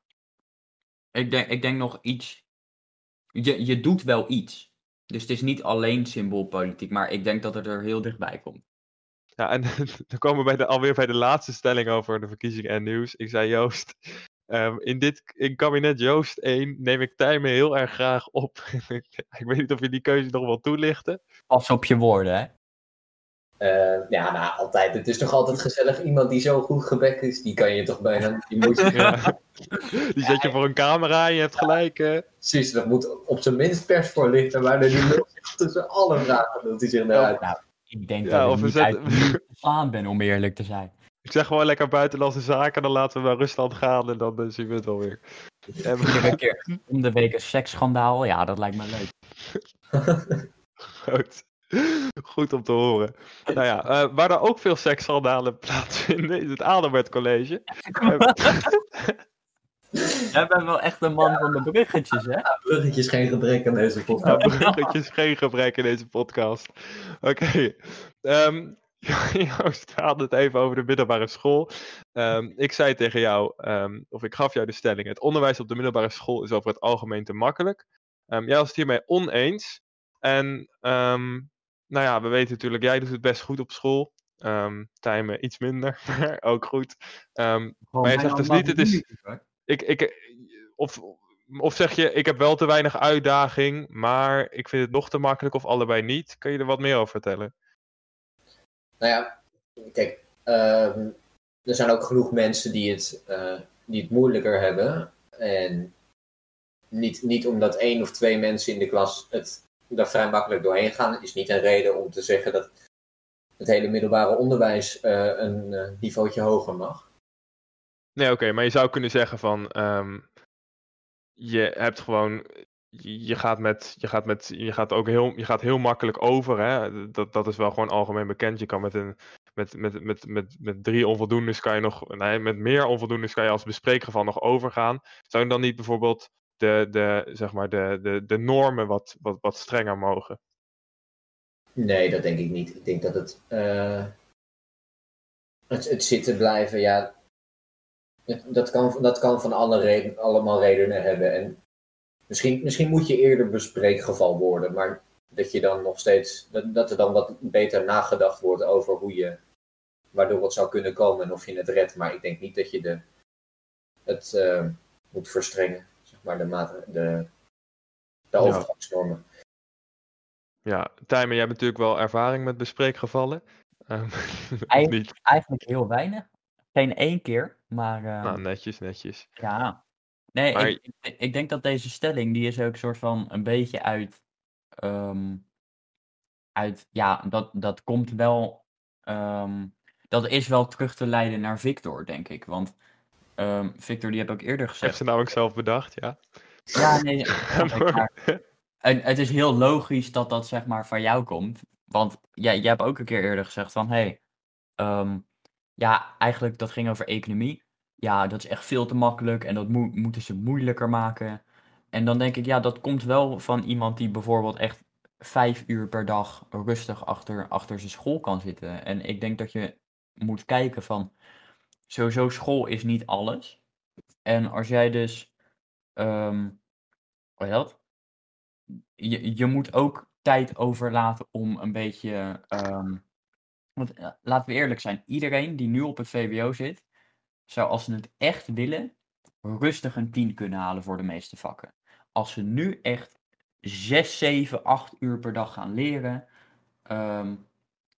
[1.10, 2.48] ik denk, ik denk nog iets.
[3.32, 4.72] Je, je doet wel iets.
[5.06, 8.69] Dus het is niet alleen symboolpolitiek, maar ik denk dat het er heel dichtbij komt.
[9.40, 9.62] Ja, en
[10.10, 13.14] dan komen we bij de, alweer bij de laatste stelling over de verkiezingen en nieuws.
[13.14, 13.94] Ik zei Joost,
[14.46, 18.58] ehm, in dit in kabinet Joost 1 neem ik Tijmen heel erg graag op.
[19.38, 21.20] ik weet niet of je die keuze nog wil toelichten.
[21.46, 22.44] Pas op je woorden, hè?
[23.56, 24.94] Eh, ja, nou, altijd.
[24.94, 26.02] Het is toch altijd gezellig.
[26.02, 28.44] Iemand die zo goed gebekt is, die kan je toch bijna...
[28.48, 29.38] Die moet je, Ja.
[30.14, 31.94] Die zet je voor een camera en je hebt gelijk.
[31.94, 36.80] Precies, dat moet op zijn minst persvoorlichter, waar die lul zich tussen alle vragen doet
[36.80, 37.40] hij zich naar uit.
[37.40, 37.56] Nou,
[37.90, 40.92] ik denk Ja, dat of ik niet zetten- uit slaan ben, om eerlijk te zijn.
[41.22, 44.44] Ik zeg gewoon lekker buitenlandse zaken, dan laten we naar Rusland gaan en dan eh,
[44.48, 45.20] zien we het wel weer.
[45.84, 49.08] En we- Iedere keer om de week een seksschandaal, ja, dat lijkt me leuk.
[51.04, 51.44] Goed.
[52.22, 53.14] Goed om te horen.
[53.54, 57.62] Nou ja, eh, waar er ook veel seksschandalen plaatsvinden, is het Adelbert College.
[60.32, 62.40] Jij bent wel echt een man van de bruggetjes, hè?
[62.62, 64.46] Bruggetjes geen gebrek aan deze podcast.
[64.58, 66.68] bruggetjes geen gebrek in deze podcast.
[67.20, 67.74] Oké.
[68.20, 68.68] ehm,
[69.32, 71.70] Joost, we hadden het even over de middelbare school.
[72.12, 75.68] Ehm, ik zei tegen jou, ehm, of ik gaf jou de stelling: het onderwijs op
[75.68, 77.86] de middelbare school is over het algemeen te makkelijk.
[78.26, 79.80] Ehm, jij was het hiermee oneens.
[80.18, 81.30] En ehm,
[81.86, 84.12] nou ja, we weten natuurlijk, jij doet het best goed op school.
[84.36, 86.96] Ehm Tijmen iets minder, maar ook goed.
[87.32, 89.02] Ehm, Maar je zegt dus niet, het is-
[89.70, 90.14] ik, ik,
[90.76, 91.00] of,
[91.58, 95.18] of zeg je, ik heb wel te weinig uitdaging, maar ik vind het nog te
[95.18, 96.36] makkelijk of allebei niet.
[96.38, 97.54] Kun je er wat meer over vertellen?
[98.98, 99.40] Nou ja,
[99.92, 101.08] kijk, ehm,
[101.62, 105.12] er zijn ook genoeg mensen die het, eh, die het moeilijker hebben.
[105.30, 105.94] En
[106.88, 110.92] niet, niet omdat één of twee mensen in de klas het daar vrij makkelijk doorheen
[110.92, 112.70] gaan, is niet een reden om te zeggen dat
[113.56, 117.09] het hele middelbare onderwijs eh, een eh, niveautje hoger mag.
[118.12, 120.18] Nee, oké, maar je zou kunnen zeggen van, ehm,
[121.34, 122.46] je hebt gewoon,
[122.88, 126.58] je gaat met, je gaat met, je gaat ook heel, je gaat heel makkelijk over,
[126.58, 127.10] hè?
[127.10, 128.58] Dat, dat is wel gewoon algemeen bekend.
[128.58, 129.16] Je kan met een,
[129.54, 133.44] met, met, met, met, met drie onvoldoendes kan je nog, nee, met meer onvoldoendes kan
[133.44, 135.00] je als bespreekgeval nog overgaan.
[135.28, 139.38] Zou je dan niet bijvoorbeeld de, de, zeg maar, de, de, de normen wat, wat,
[139.40, 140.40] wat strenger mogen?
[141.72, 142.76] Nee, dat denk ik niet.
[142.76, 144.06] Ik denk dat het, eh,
[145.66, 147.14] het, het zitten blijven, ja,
[148.46, 151.32] dat, kan, dat kan van alle reden, allemaal redenen hebben.
[151.34, 151.62] En
[152.26, 156.90] misschien, misschien moet je eerder bespreekgeval worden, maar dat je dan nog steeds, dat, dat
[156.90, 159.36] er dan wat beter nagedacht wordt over hoe je,
[160.10, 161.96] waardoor het zou kunnen komen en of je het redt.
[161.96, 163.00] Maar ik denk niet dat je de,
[164.04, 164.66] het eh,
[165.10, 166.46] moet verstrengen, zeg maar, de,
[166.86, 167.26] de,
[168.30, 168.38] de Ja.
[168.38, 169.24] overgangsnormen.
[170.62, 173.42] Ja, Tijmen, jij hebt natuurlijk wel ervaring met bespreekgevallen.
[173.86, 174.08] Ehm,
[174.66, 175.12] Eigen- niet?
[175.22, 176.28] Eigenlijk heel weinig.
[176.72, 179.28] Geen één keer, maar eh, Nou, netjes, netjes.
[179.32, 179.84] ja.
[180.32, 183.42] Nee, Maar- ik, ik, ik denk dat deze stelling, die is ook soort van een
[183.42, 184.22] beetje uit,
[184.68, 185.36] ehm,
[186.52, 188.64] uit ja, dat, dat komt wel,
[189.00, 189.66] ehm,
[190.08, 192.44] dat is wel terug te leiden naar Victor, denk ik.
[192.44, 192.76] Want
[193.34, 196.18] ehm, Victor, die heb ook eerder Ik heb gezegd, ze namelijk zelf bedacht, ja.
[196.62, 198.12] ja, nee, snap ik, maar
[198.78, 201.60] En het is heel logisch dat dat zeg maar van jou komt.
[201.84, 204.20] Want jij, jij hebt ook een keer eerder gezegd van, hé, hey,
[204.74, 205.18] ehm,
[205.80, 207.62] ja, eigenlijk dat ging over economie.
[207.94, 211.42] Ja, dat is echt veel te makkelijk en dat moet, moeten ze moeilijker maken.
[211.90, 214.84] En dan denk ik, ja, dat komt wel van iemand die bijvoorbeeld echt
[215.18, 218.84] vijf uur per dag rustig achter, achter zijn school kan zitten.
[218.84, 219.78] En ik denk dat je
[220.14, 221.12] moet kijken van,
[221.86, 223.62] sowieso school is niet alles.
[224.22, 225.34] En als jij dus,
[225.92, 226.48] ehm
[227.34, 227.80] hoe heet dat?
[228.94, 232.96] Je, je moet ook tijd overlaten om een beetje, ehm,
[233.86, 236.84] want eh, laten we eerlijk zijn, iedereen die nu op het VWO zit,
[237.44, 238.94] zou als ze het echt willen,
[239.40, 241.74] rustig een 10 kunnen halen voor de meeste vakken.
[242.12, 243.18] Als ze nu echt
[243.60, 246.26] 6, 7, 8 uur per dag gaan leren,
[246.82, 247.34] ehm,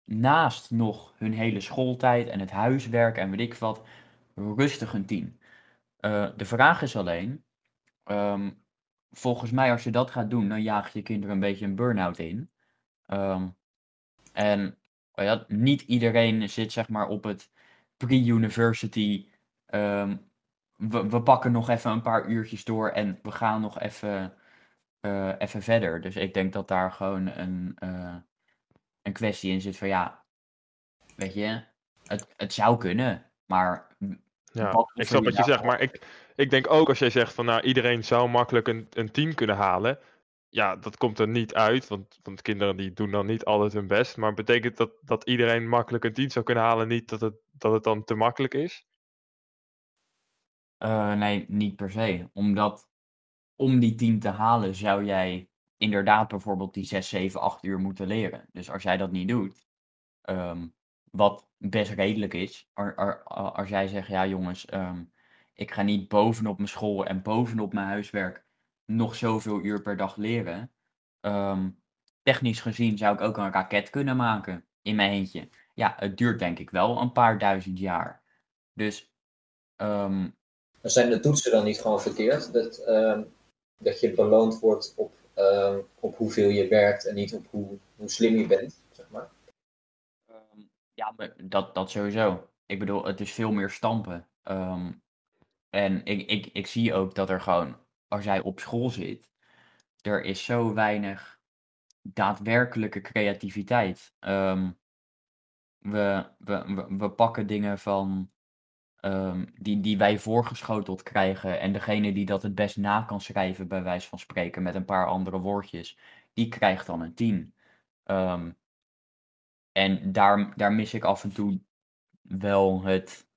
[0.05, 3.83] naast nog hun hele schooltijd en het huiswerk en weet ik wat,
[4.35, 5.41] rustig een 10.
[5.97, 7.45] Eh, de vraag is alleen,
[8.05, 8.51] ehm,
[9.11, 12.19] volgens mij als je dat gaat doen, dan jaag je kinderen een beetje een burn-out
[12.19, 12.51] in.
[13.07, 13.49] Ehm,
[14.33, 14.82] en
[15.15, 17.51] ja, niet iedereen zit zeg maar op het
[17.97, 19.29] pre-university.
[19.67, 20.17] ehm,
[20.77, 24.35] we, we pakken nog even een paar uurtjes door en we gaan nog even,
[25.01, 26.01] eh, even verder.
[26.01, 28.17] Dus ik denk dat daar gewoon een, eh,
[29.03, 30.23] een kwestie in zit van ja,
[31.17, 31.63] weet je,
[32.07, 33.87] het, het zou kunnen, maar
[34.53, 37.45] Ja, ik snap wat je zegt, maar ik, ik denk ook als jij zegt van
[37.45, 39.99] nou iedereen zou makkelijk een, een 10 kunnen halen.
[40.53, 43.87] Ja, dat komt er niet uit, want, want kinderen die doen dan niet altijd hun
[43.87, 44.17] best.
[44.17, 47.73] Maar betekent dat dat iedereen makkelijk een 10 zou kunnen halen, niet dat het, dat
[47.73, 48.87] het dan te makkelijk is?
[50.77, 52.31] Eh, nee, niet per se.
[52.33, 52.91] Omdat
[53.57, 58.07] om die 10 te halen zou jij inderdaad bijvoorbeeld die 6, 7, 8 uur moeten
[58.07, 58.49] leren.
[58.53, 59.67] Dus als jij dat niet doet,
[60.23, 60.69] ehm,
[61.11, 63.23] wat best redelijk is, a-
[63.55, 65.05] als jij zegt, ja jongens, ehm,
[65.55, 68.47] ik ga niet bovenop mijn school en bovenop mijn huiswerk
[68.97, 70.71] nog zoveel uur per dag leren.
[71.21, 71.71] ehm,
[72.23, 75.49] technisch gezien zou ik ook een raket kunnen maken in mijn eentje.
[75.75, 78.23] Ja, het duurt denk ik wel een paar duizend jaar.
[78.73, 79.13] Dus
[80.81, 82.53] Maar zijn de toetsen dan niet gewoon verkeerd?
[82.53, 83.23] Dat, ehm,
[83.79, 85.13] dat je beloond wordt op,
[86.01, 89.31] op hoeveel je werkt en niet op hoe, hoe slim je bent, zeg maar.
[90.95, 92.49] Ja, maar dat, dat sowieso.
[92.67, 94.29] Ik bedoel, het is veel meer stampen.
[95.71, 97.77] En ik, ik, ik zie ook dat er gewoon,
[98.13, 99.31] als jij op school zit,
[100.01, 101.41] er is zo weinig
[102.03, 104.15] daadwerkelijke creativiteit.
[104.19, 104.71] Ehm,
[105.79, 108.31] we, we, we, pakken dingen van
[108.97, 111.61] ehm, die, die wij voorgeschoteld krijgen.
[111.61, 114.85] En degene die dat het best na kan schrijven, bij wijze van spreken, met een
[114.85, 115.99] paar andere woordjes,
[116.33, 117.55] die krijgt dan een 10.
[118.05, 118.51] Ehm,
[119.73, 121.61] en daar, daar mis ik af en toe
[122.23, 123.29] wel het,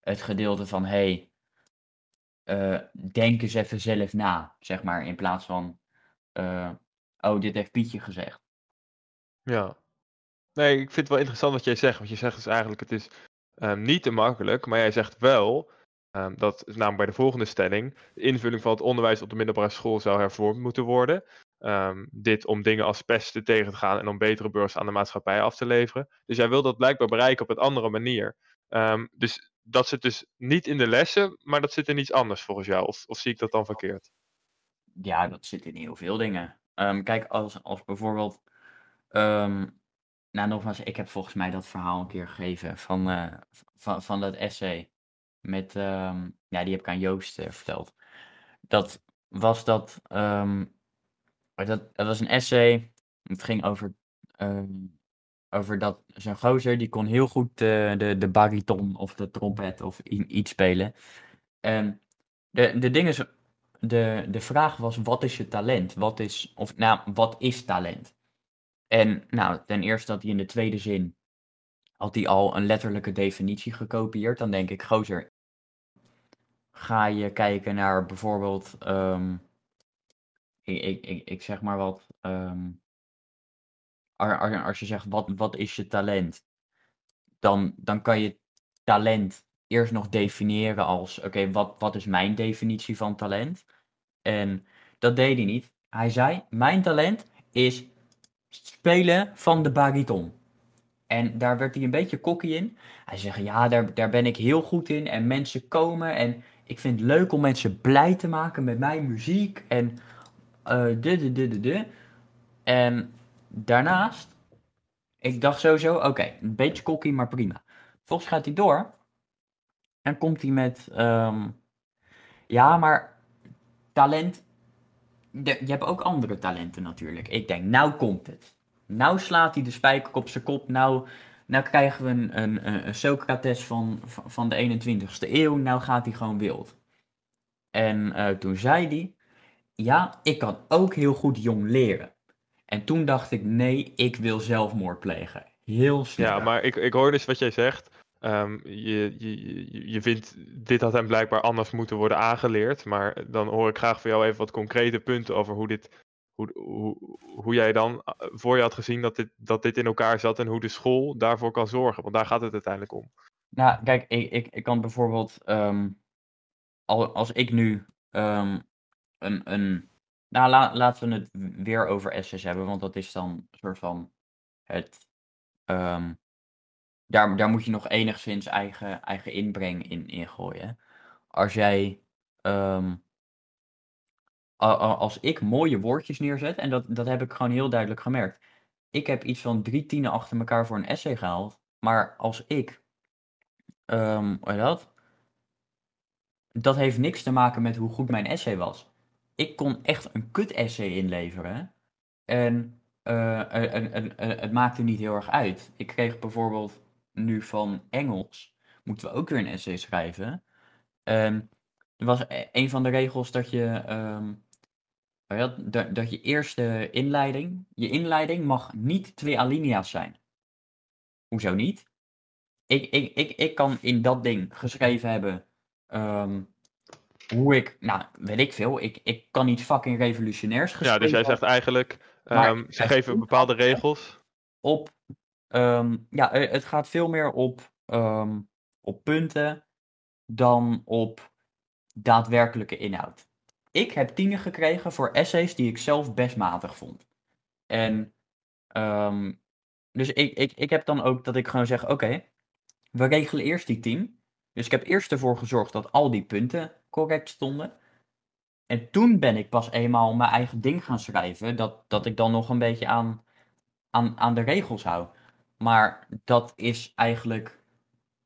[0.00, 1.29] het gedeelte van, hey,
[2.50, 2.80] eh,
[3.12, 5.78] denk eens even zelf na, zeg maar, in plaats van,
[6.32, 6.70] eh,
[7.20, 8.40] oh, dit heeft Pietje gezegd.
[9.42, 9.76] Ja.
[10.52, 11.98] Nee, ik vind het wel interessant wat jij zegt.
[11.98, 13.10] Want je zegt dus eigenlijk, het is
[13.54, 14.66] ehm, niet te makkelijk.
[14.66, 15.70] Maar jij zegt wel,
[16.10, 19.36] ehm, dat is namelijk bij de volgende stelling, de invulling van het onderwijs op de
[19.36, 21.24] middelbare school zou hervormd moeten worden.
[21.58, 24.92] Ehm, dit om dingen als pesten tegen te gaan en om betere beurs aan de
[24.92, 26.08] maatschappij af te leveren.
[26.26, 28.36] Dus jij wil dat blijkbaar bereiken op een andere manier.
[29.12, 32.66] Dus dat zit dus niet in de lessen, maar dat zit in iets anders volgens
[32.66, 32.86] jou.
[32.86, 34.10] Of, of zie ik dat dan verkeerd?
[35.02, 36.60] Ja, dat zit in heel veel dingen.
[36.74, 38.42] Ehm, kijk, als, als bijvoorbeeld.
[39.08, 39.66] ehm,
[40.30, 43.34] nou, nogmaals, ik heb volgens mij dat verhaal een keer gegeven van, eh,
[43.76, 44.90] van, van dat essay.
[45.40, 47.94] Met, ehm, ja, die heb ik aan Joost eh, verteld.
[48.60, 50.00] Dat was dat.
[51.54, 52.92] dat, dat was een essay.
[53.22, 53.94] Het ging over.
[55.50, 59.80] Over dat zo'n gozer die kon heel goed eh, de, de bariton of de trompet
[59.80, 60.94] of iets spelen.
[61.60, 62.00] En
[62.50, 63.24] de, de ding is,
[63.80, 65.94] de, de vraag was, wat is je talent?
[65.94, 68.14] Wat is, of nou, wat is talent?
[68.86, 71.16] En nou, ten eerste had hij in de tweede zin,
[71.96, 74.38] had hij al een letterlijke definitie gekopieerd.
[74.38, 75.32] Dan denk ik, gozer,
[76.70, 79.36] ga je kijken naar bijvoorbeeld, ehm,
[80.62, 82.70] ik, ik, ik, zeg maar wat, ehm,
[84.64, 86.44] als je zegt, wat, wat is je talent?
[87.38, 88.38] Dan, dan kan je
[88.84, 93.64] talent eerst nog definiëren als, oké, wat, wat is mijn definitie van talent?
[94.22, 94.66] En
[94.98, 95.70] dat deed hij niet.
[95.88, 97.84] Hij zei, mijn talent is
[98.48, 100.32] spelen van de bariton.
[101.06, 102.76] En daar werd hij een beetje cocky in.
[103.04, 105.06] Hij zegt, ja, daar, daar ben ik heel goed in.
[105.06, 109.06] En mensen komen en ik vind het leuk om mensen blij te maken met mijn
[109.06, 109.64] muziek.
[109.68, 109.98] En
[110.62, 111.86] eh de, de, de, de, de.
[112.62, 113.12] En
[113.50, 114.28] daarnaast,
[115.18, 117.62] ik dacht sowieso, oké, een beetje cocky, maar prima.
[118.04, 118.94] Volgens gaat hij door.
[120.02, 121.48] En komt hij met, ehm,
[122.46, 123.16] ja, maar
[123.92, 124.44] talent,
[125.30, 127.28] de- je hebt ook andere talenten natuurlijk.
[127.28, 128.54] Ik denk, nou komt het.
[128.86, 130.68] Nou slaat hij de spijker op zijn kop.
[130.68, 131.08] Nou,
[131.46, 135.56] nou krijgen we een, een, een Socrates van, van van de 21ste eeuw.
[135.56, 136.76] Nou gaat hij gewoon wild.
[137.70, 139.14] En eh, toen zei hij,
[139.74, 142.12] ja, ik kan ook heel goed jong leren.
[142.70, 145.46] En toen dacht ik, nee, ik wil zelfmoord plegen.
[145.64, 146.26] heel snel.
[146.26, 147.90] Ja, maar ik, ik hoor dus wat jij zegt.
[148.18, 150.34] Ehm, je, je, je vindt,
[150.66, 152.84] dit had hem blijkbaar anders moeten worden aangeleerd.
[152.84, 156.08] Maar dan hoor ik graag van jou even wat concrete punten over hoe dit.
[156.34, 159.86] Hoe, hoe, hoe jij dan eh, voor je had gezien dat dit, dat dit in
[159.86, 162.02] elkaar zat en hoe de school daarvoor kan zorgen.
[162.02, 163.10] Want daar gaat het uiteindelijk om.
[163.48, 165.38] Nou, kijk, ik, ik, ik kan bijvoorbeeld,
[166.84, 168.58] al, als ik nu ehm,
[169.18, 169.89] een, een,
[170.30, 171.28] nou la, laten we het
[171.64, 174.12] weer over SS hebben, want dat is dan een soort van
[174.62, 175.08] het,
[175.64, 176.14] ehm,
[177.06, 180.78] daar, daar moet je nog enigszins eigen, eigen inbreng in, gooien.
[181.26, 182.02] Als jij,
[184.56, 188.44] als ik mooie woordjes neerzet, en dat, dat heb ik gewoon heel duidelijk gemerkt.
[188.90, 192.80] Ik heb iets van drie tienen achter elkaar voor een essay gehaald, maar als ik
[193.90, 194.92] Um, dat?
[196.52, 198.89] Dat heeft niks te maken met hoe goed mijn essay was.
[199.34, 201.74] Ik kon echt een kut essay inleveren.
[202.24, 203.42] En uh,
[204.16, 205.72] het maakte niet heel erg uit.
[205.76, 208.54] Ik kreeg bijvoorbeeld nu van Engels,
[208.84, 210.42] moeten we ook weer een essay schrijven.
[211.04, 211.48] Um,
[211.96, 214.44] er was e-, een van de regels dat je, um,
[215.58, 220.16] dat, dat je eerste inleiding, je inleiding mag niet twee alinea's zijn.
[221.28, 221.90] Hoezo niet?
[222.70, 225.44] ik, ik, ik, ik kan in dat ding geschreven hebben
[225.88, 226.49] um,
[227.34, 231.10] hoe ik, nou, weet ik veel, ik, ik kan niet fucking revolutionairs geschreven Ja, dus
[231.10, 234.20] jij zegt eigenlijk, um, ze geven bepaalde regels.
[234.60, 234.90] Op,
[235.48, 237.72] um, ja, eh, het gaat veel meer op,
[238.80, 239.64] op punten
[240.26, 241.30] dan op
[241.94, 243.28] daadwerkelijke inhoud.
[243.70, 247.08] Ik heb tienen gekregen voor essays die ik zelf best matig vond.
[247.66, 248.14] En
[249.92, 252.24] dus ik, ik, ik heb dan ook dat ik gewoon zeg, oké,
[252.90, 254.19] we regelen eerst die team.
[254.60, 257.72] Dus ik heb eerst ervoor gezorgd dat al die punten correct stonden.
[258.66, 261.56] En toen ben ik pas eenmaal mijn eigen ding gaan schrijven.
[261.56, 263.24] Dat, dat ik dan nog een beetje aan,
[263.90, 265.08] aan, aan de regels hou.
[265.56, 267.62] Maar dat is eigenlijk.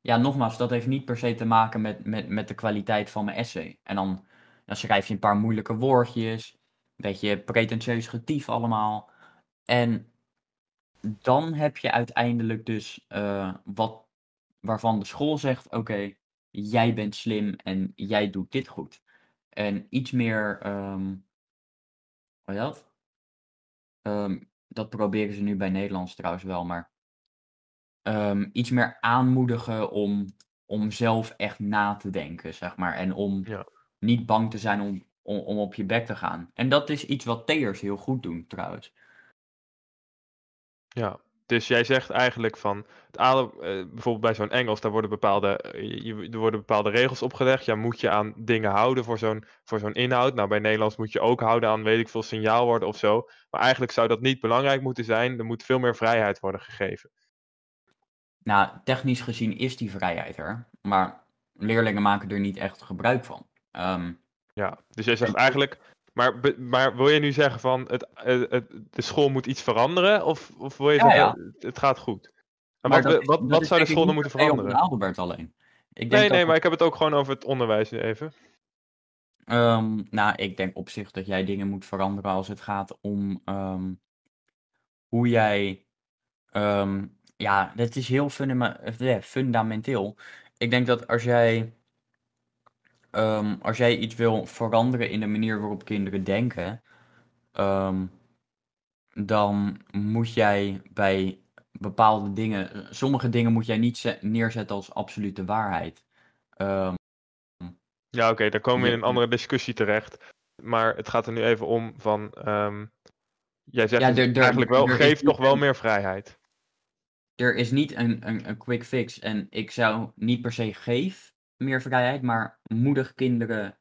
[0.01, 3.25] Ja, nogmaals, dat heeft niet per se te maken met, met, met de kwaliteit van
[3.25, 3.79] mijn essay.
[3.83, 4.25] En dan,
[4.65, 6.51] dan schrijf je een paar moeilijke woordjes.
[6.51, 9.09] Een beetje pretentieus getief allemaal.
[9.65, 10.11] En
[11.01, 14.05] dan heb je uiteindelijk dus uh, wat
[14.65, 16.13] waarvan de school zegt: oké,
[16.55, 19.01] jij bent slim en jij doet dit goed.
[19.49, 21.25] En iets meer, um,
[22.43, 22.93] hoe dat?
[24.01, 26.91] Um, dat proberen ze nu bij Nederlands trouwens wel, maar
[28.03, 30.25] um, iets meer aanmoedigen om,
[30.65, 32.93] om zelf echt na te denken, zeg maar.
[32.93, 33.67] En om ja.
[33.99, 36.51] niet bang te zijn om, om, om op je bek te gaan.
[36.53, 38.93] En dat is iets wat Theers heel goed doen, trouwens.
[40.87, 45.09] Ja, dus jij zegt eigenlijk van, het adem, eh, bijvoorbeeld bij zo'n Engels, daar worden
[45.09, 47.65] bepaalde, eh, er worden bepaalde regels opgelegd.
[47.65, 50.35] Ja, moet je aan dingen houden voor zo'n, voor zo'n inhoud.
[50.35, 53.27] Nou, bij Nederlands moet je ook houden aan, weet ik veel, signaalwoorden of zo.
[53.49, 55.39] Maar eigenlijk zou dat niet belangrijk moeten zijn.
[55.39, 57.11] Er moet veel meer vrijheid worden gegeven.
[58.43, 60.67] Nou, technisch gezien is die vrijheid er.
[60.81, 61.23] Maar
[61.53, 63.47] leerlingen maken er niet echt gebruik van.
[63.71, 64.13] Ehm,
[64.53, 65.79] ja, dus jij zegt eigenlijk,
[66.15, 70.25] maar, maar wil je nu zeggen van het, het, de school moet iets veranderen?
[70.25, 72.31] Of, of wil je zeggen het gaat goed?
[72.81, 74.73] Maar, wat, wat, wat zou de school dan moeten veranderen?
[74.73, 75.53] Adelbert alleen.
[75.93, 78.33] Ik denk nee, nee, maar ik heb het ook gewoon over het onderwijs even.
[79.45, 83.41] Um, nou, ik denk op zich dat jij dingen moet veranderen als het gaat om
[83.45, 84.01] um,
[85.07, 85.85] hoe jij.
[86.51, 88.29] Um, ja, dat is heel
[88.99, 90.17] eh, fundamenteel.
[90.57, 91.73] Ik denk dat als jij
[93.15, 96.81] um, als jij iets wil veranderen in de manier waarop kinderen denken,
[97.53, 98.11] um,
[99.13, 101.39] dan moet jij bij
[101.71, 106.03] bepaalde dingen, sommige dingen moet jij niet neerzetten als absolute waarheid.
[106.57, 106.95] Um,
[108.09, 110.33] ja, oké, okay, daar komen we in een andere discussie terecht.
[110.63, 112.31] Maar het gaat er nu even om van,
[113.63, 116.39] jij zegt ja, er, eigenlijk wel, geef toch wel meer vrijheid.
[117.35, 121.34] Er is niet een, een, een quick fix en ik zou niet per se geef
[121.57, 123.77] meer vrijheid, maar moedig kinderen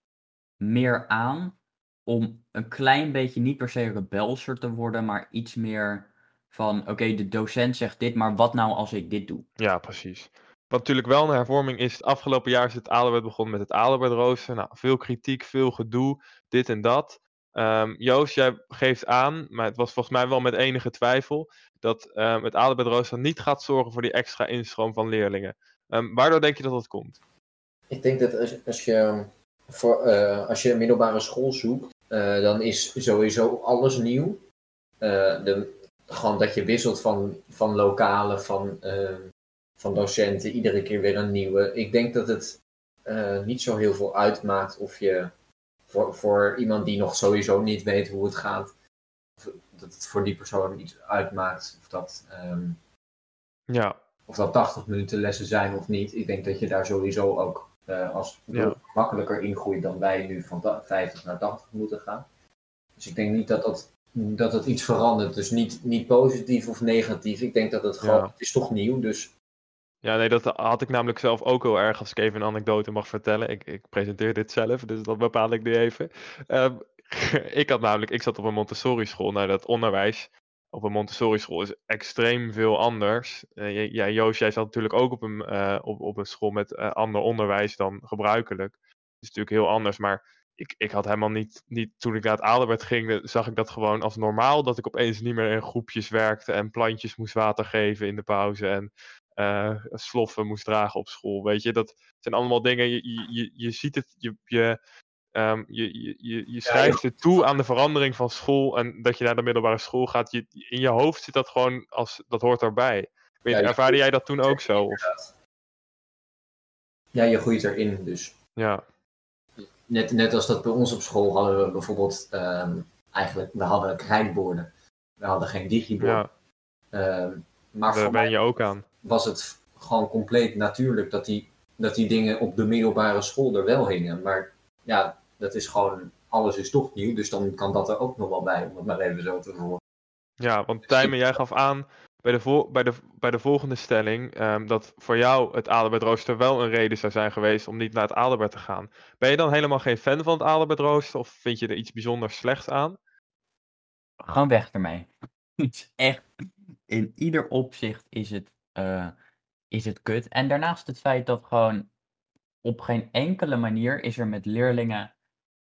[0.57, 1.59] meer aan
[2.03, 6.13] om een klein beetje niet per se rebelser te worden, maar iets meer
[6.49, 9.45] van oké, de docent zegt dit, maar wat nou als ik dit doe?
[9.55, 10.31] Ja, precies.
[10.69, 13.79] Wat natuurlijk wel een hervorming is, het afgelopen jaar is het Adelbert begonnen met het
[13.79, 17.21] Adelbert Nou, veel kritiek, veel gedoe, dit en dat.
[17.53, 22.11] Um, Joost, jij geeft aan, maar het was volgens mij wel met enige twijfel, dat
[22.15, 25.57] um, het Adelbert niet gaat zorgen voor die extra instroom van leerlingen.
[25.89, 27.21] Um, waardoor denk je dat dat komt?
[27.95, 29.25] Ik denk dat als, als je,
[29.69, 34.39] voor, uh, als je een middelbare school zoekt, uh, dan is sowieso alles nieuw.
[34.99, 35.73] Uh, de,
[36.07, 38.79] gewoon dat je wisselt van, van lokalen, van,
[39.77, 41.75] van docenten, iedere keer weer een nieuwe.
[41.75, 42.61] Ik denk dat het
[43.45, 45.29] niet zo heel veel uitmaakt of je
[45.85, 48.75] voor, voor iemand die nog sowieso niet weet hoe het gaat,
[49.71, 52.79] dat het voor die persoon iets uitmaakt of dat, um,
[53.65, 56.15] Ja, Of dat 80 minuten lessen zijn of niet.
[56.15, 58.75] Ik denk dat je daar sowieso ook eh, als Ja.
[58.95, 62.27] makkelijker ingroeit dan wij nu van ta- 50 naar 80 moeten gaan.
[62.95, 65.35] Dus ik denk niet dat dat, dat, dat iets verandert.
[65.35, 67.41] Dus niet, niet positief of negatief.
[67.41, 68.23] Ik denk dat het gewoon, Ja.
[68.27, 69.01] het is toch nieuw.
[69.01, 69.31] Dus
[69.99, 72.91] Ja, nee, dat had ik namelijk zelf ook heel erg, als ik even een anekdote
[72.91, 73.49] mag vertellen.
[73.49, 76.11] Ik, ik presenteer dit zelf, dus dat bepaal ik nu even.
[76.47, 76.75] Ehm,
[77.63, 79.33] ik had namelijk, ik zat op een Montessori school.
[79.33, 80.31] Nou, dat onderwijs
[80.75, 83.45] op een Montessori school is extreem veel anders.
[83.55, 86.91] Ja, Joost, jij zat natuurlijk ook op een, eh, op, op een school met eh,
[86.91, 88.73] ander onderwijs dan gebruikelijk.
[88.83, 92.33] Het is natuurlijk heel anders, maar ik, ik had helemaal niet, niet, toen ik naar
[92.33, 94.63] het Adelbert ging, zag ik dat gewoon als normaal.
[94.63, 98.23] Dat ik opeens niet meer in groepjes werkte en plantjes moest water geven in de
[98.23, 98.69] pauze.
[98.69, 98.93] En
[99.91, 101.43] sloffen moest dragen op school.
[101.43, 102.89] Weet je, dat zijn allemaal dingen.
[102.89, 104.79] Je, je, je ziet het, je, je,
[105.35, 109.19] ehm, je, je, je, je schrijft het toe aan de verandering van school en dat
[109.19, 110.31] je naar de middelbare school gaat.
[110.31, 113.11] Je, in je hoofd zit dat gewoon als dat hoort erbij.
[113.43, 114.85] Weet, ervaarde jij dat toen ook zo?
[114.85, 115.35] Of,
[117.11, 118.05] ja, je groeit erin.
[118.05, 118.85] Dus ja,
[119.87, 122.79] net, net als dat bij ons op school hadden we bijvoorbeeld ehm,
[123.11, 124.73] eigenlijk, we hadden krijtborden.
[125.15, 126.11] We hadden geen digibord.
[126.11, 126.31] ja,
[126.95, 127.31] Ehm,
[127.71, 128.85] maar daar voor ben mij je ook aan.
[129.01, 133.65] was het gewoon compleet natuurlijk dat die, dat die dingen op de middelbare school er
[133.65, 134.23] wel hingen.
[134.23, 138.17] Maar ja, dat is gewoon, alles is toch nieuw, dus dan kan dat er ook
[138.17, 139.83] nog wel bij, om het maar even zo te verwoorden.
[140.35, 141.87] Ja, want Tijmen, jij gaf aan
[142.25, 146.03] bij de, vol- bij de, bij de volgende stelling ehm, dat voor jou het Adelbert
[146.03, 148.91] rooster wel een reden zou zijn geweest om niet naar het Adelbert te gaan.
[149.19, 151.93] Ben je dan helemaal geen fan van het Adelbert rooster of vind je er iets
[151.93, 152.97] bijzonders slechts aan?
[154.17, 155.09] Gewoon weg ermee.
[155.55, 156.23] Het is echt,
[156.87, 159.09] in ieder opzicht is het, eh,
[159.69, 160.29] is het kut.
[160.29, 161.91] En daarnaast het feit dat gewoon
[162.61, 165.14] op geen enkele manier is er met leerlingen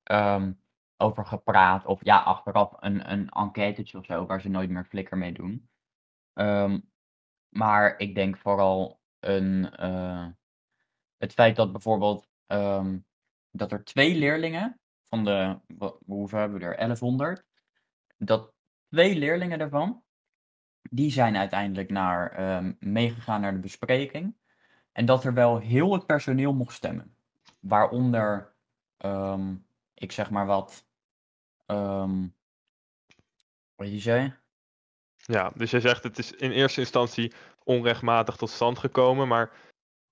[0.06, 0.52] ehm,
[0.96, 1.84] over gepraat.
[1.84, 5.68] Of ja, achteraf een, een enquêtetje of zo, waar ze nooit meer flikker mee doen.
[6.32, 6.80] Ehm,
[7.48, 10.26] maar ik denk vooral een, eh,
[11.16, 12.98] het feit dat bijvoorbeeld ehm,
[13.50, 15.58] dat er twee leerlingen van de,
[16.06, 17.44] hoeveel hebben we er, 1100,
[18.16, 18.52] dat
[18.88, 20.02] twee leerlingen daarvan,
[20.90, 22.42] die zijn uiteindelijk naar,
[22.78, 24.36] meegegaan naar de bespreking.
[24.92, 27.16] En dat er wel heel het personeel mocht stemmen.
[27.60, 28.54] Waaronder,
[29.98, 30.86] ik zeg maar wat,
[31.66, 32.26] ehm
[33.74, 34.34] wat je zei?
[35.16, 37.32] Ja, dus jij zegt het is in eerste instantie
[37.64, 39.52] onrechtmatig tot stand gekomen, maar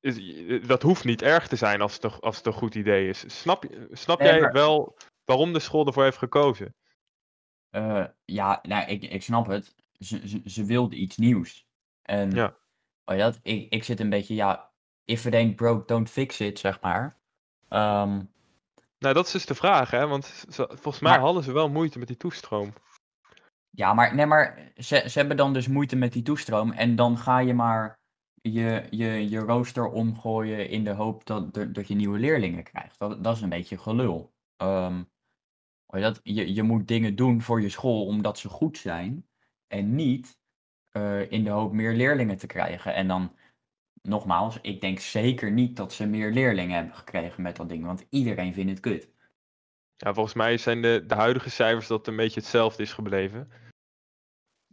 [0.01, 0.18] is,
[0.66, 3.41] dat hoeft niet erg te zijn als het, een- als het een goed idee is.
[3.41, 6.74] Snap, je- snap Nee, jij maar- wel waarom de school ervoor heeft gekozen?
[7.70, 9.74] Eh, ja, nou, ik, ik snap het.
[9.99, 11.66] Ze, ze, ze wilde iets nieuws.
[12.03, 12.57] En Ja.
[13.05, 14.72] oh ja, dat, ik, ik zit een beetje, ja,
[15.05, 17.18] if it ain't broke, don't fix it, zeg maar.
[17.68, 18.22] Ehm,
[19.05, 20.07] Nou, dat is dus de vraag, hè?
[20.07, 22.72] Want volgens mij Maar- hadden ze wel moeite met die toestroom.
[23.70, 26.72] ja, maar, nee, maar ze, ze hebben dan dus moeite met die toestroom.
[26.72, 27.98] En dan ga je maar
[28.40, 32.98] je, je, je rooster omgooien in de hoop dat, dat dat je nieuwe leerlingen krijgt.
[32.98, 34.32] Dat, dat is een beetje gelul.
[35.86, 39.28] Je, dat, je, je moet dingen doen voor je school omdat ze goed zijn.
[39.66, 40.38] En niet
[40.90, 42.94] eh, in de hoop meer leerlingen te krijgen.
[42.94, 43.36] En dan,
[44.09, 47.84] nogmaals, ik denk zeker niet dat ze meer leerlingen hebben gekregen met dat ding.
[47.84, 49.09] Want iedereen vindt het kut.
[49.96, 53.50] Ja, volgens mij zijn de, de huidige cijfers dat een beetje hetzelfde is gebleven.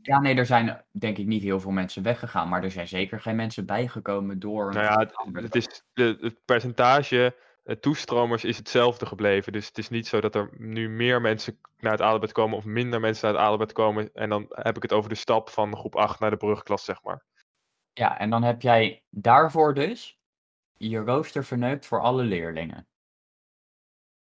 [0.02, 2.50] Ja, nee, er zijn denk ik niet heel veel mensen weggegaan.
[2.50, 4.74] Maar er zijn zeker geen mensen bijgekomen door...
[4.74, 9.52] Nou ja, het, het is de, het percentage eh, toestromers is hetzelfde gebleven.
[9.52, 12.66] Dus het is niet zo dat er nu meer mensen naar het Adelbert komen of
[12.66, 14.14] minder mensen naar het Adelbert komen.
[14.14, 17.04] En dan heb ik het over de stap van groep 8 naar de brugklas, zeg
[17.04, 17.24] maar.
[18.02, 20.20] Ja, en dan heb jij daarvoor dus
[20.78, 22.88] je rooster verneukt voor alle leerlingen.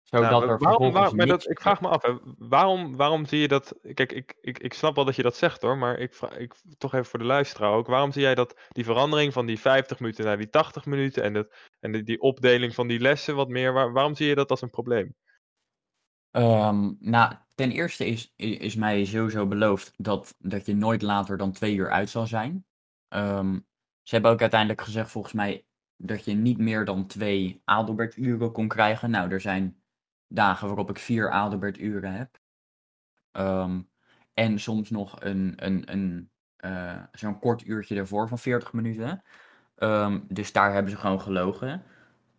[0.03, 3.25] Zodat Nou, er waarom, vervolgens waar- maar dat, ik vraag me af, hè, waarom, waarom
[3.25, 3.75] zie je dat...
[3.93, 6.53] Kijk, ik, ik, ik snap wel dat je dat zegt hoor, maar ik vraag ik,
[6.77, 7.87] toch even voor de luisteraar ook.
[7.87, 11.33] Waarom zie jij dat die verandering van die 50 minuten naar die 80 minuten en,
[11.33, 14.49] dat, en die, die opdeling van die lessen wat meer, waar- waarom zie je dat
[14.49, 15.15] als een probleem?
[16.31, 21.51] Ehm, nou, ten eerste is, is mij sowieso beloofd dat, dat je nooit later dan
[21.51, 22.65] twee uur uit zal zijn.
[23.07, 23.59] Ehm,
[24.09, 25.65] ze hebben ook uiteindelijk gezegd, volgens mij,
[25.97, 29.09] dat je niet meer dan twee Adelbert-uren kon krijgen.
[29.09, 29.81] Nou, er zijn
[30.27, 32.39] dagen waarop ik vier Adelbert-uren heb.
[33.31, 33.81] Ehm,
[34.33, 39.23] en soms nog een, een, een, eh, zo'n kort uurtje ervoor van 40 minuten.
[39.75, 41.83] Ehm, dus daar hebben ze gewoon gelogen.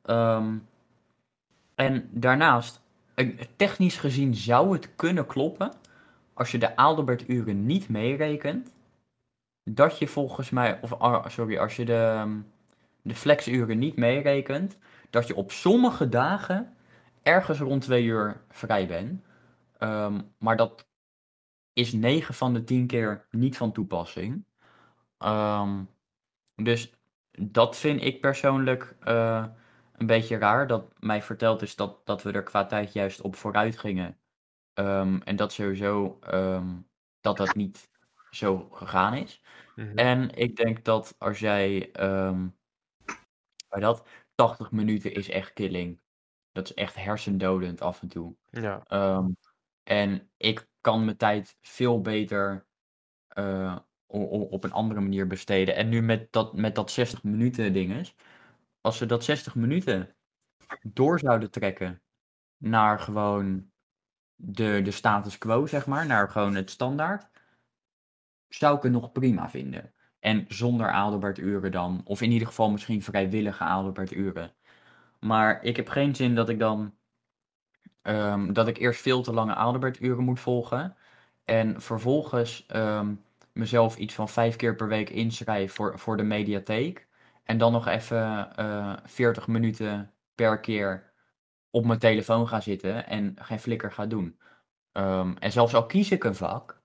[0.02, 0.56] Ehm,
[1.74, 2.80] en daarnaast,
[3.56, 5.72] technisch gezien zou het kunnen kloppen,
[6.34, 8.72] als je de Adelbert-uren niet meerekent,
[9.74, 10.94] dat je volgens mij, of
[11.32, 12.40] sorry, als je de, ehm,
[13.02, 14.78] de flexuren niet meerekent,
[15.10, 16.76] dat je op sommige dagen
[17.22, 19.24] ergens rond twee uur vrij bent.
[19.78, 20.88] Ehm, maar dat
[21.72, 24.44] is 9 van de 10 keer niet van toepassing.
[25.18, 25.84] Ehm,
[26.62, 26.92] Dus
[27.30, 29.46] dat vind ik persoonlijk eh,
[29.96, 30.66] een beetje raar.
[30.66, 34.18] Dat mij verteld is dat, dat we er qua tijd juist op vooruit gingen.
[35.24, 36.18] En dat sowieso
[37.20, 37.89] dat dat niet
[38.30, 39.42] zo gegaan is.
[39.76, 39.98] Mhm.
[39.98, 42.46] En ik denk dat als jij ehm
[43.68, 46.00] bij dat 80 minuten is echt killing.
[46.52, 48.36] Dat is echt hersendodend af en toe.
[48.50, 49.26] Ja, Ehm,
[49.82, 52.66] en ik kan mijn tijd veel beter
[53.28, 55.74] eh, op een andere manier besteden.
[55.76, 58.14] En nu met dat, met dat 60 minuten dinges.
[58.80, 60.16] Als we dat 60 minuten
[60.82, 62.02] door zouden trekken
[62.56, 63.70] naar gewoon
[64.34, 66.06] de, de status quo, zeg maar.
[66.06, 67.29] Naar gewoon het standaard.
[68.50, 69.92] Zou ik het nog prima vinden.
[70.20, 72.00] En zonder Adelbert-uren dan.
[72.04, 74.52] Of in ieder geval misschien vrijwillige Adelbert-uren.
[75.20, 76.94] Maar ik heb geen zin dat ik dan
[78.02, 80.96] ehm, dat ik eerst veel te lange Adelbert-uren moet volgen.
[81.44, 83.14] En vervolgens ehm,
[83.52, 87.08] mezelf iets van vijf keer per week inschrijf voor, voor de mediatheek.
[87.44, 91.12] En dan nog even eh 40 minuten per keer
[91.70, 94.38] op mijn telefoon ga zitten en geen flikker ga doen.
[94.92, 96.80] Ehm, en zelfs al kies ik een vak,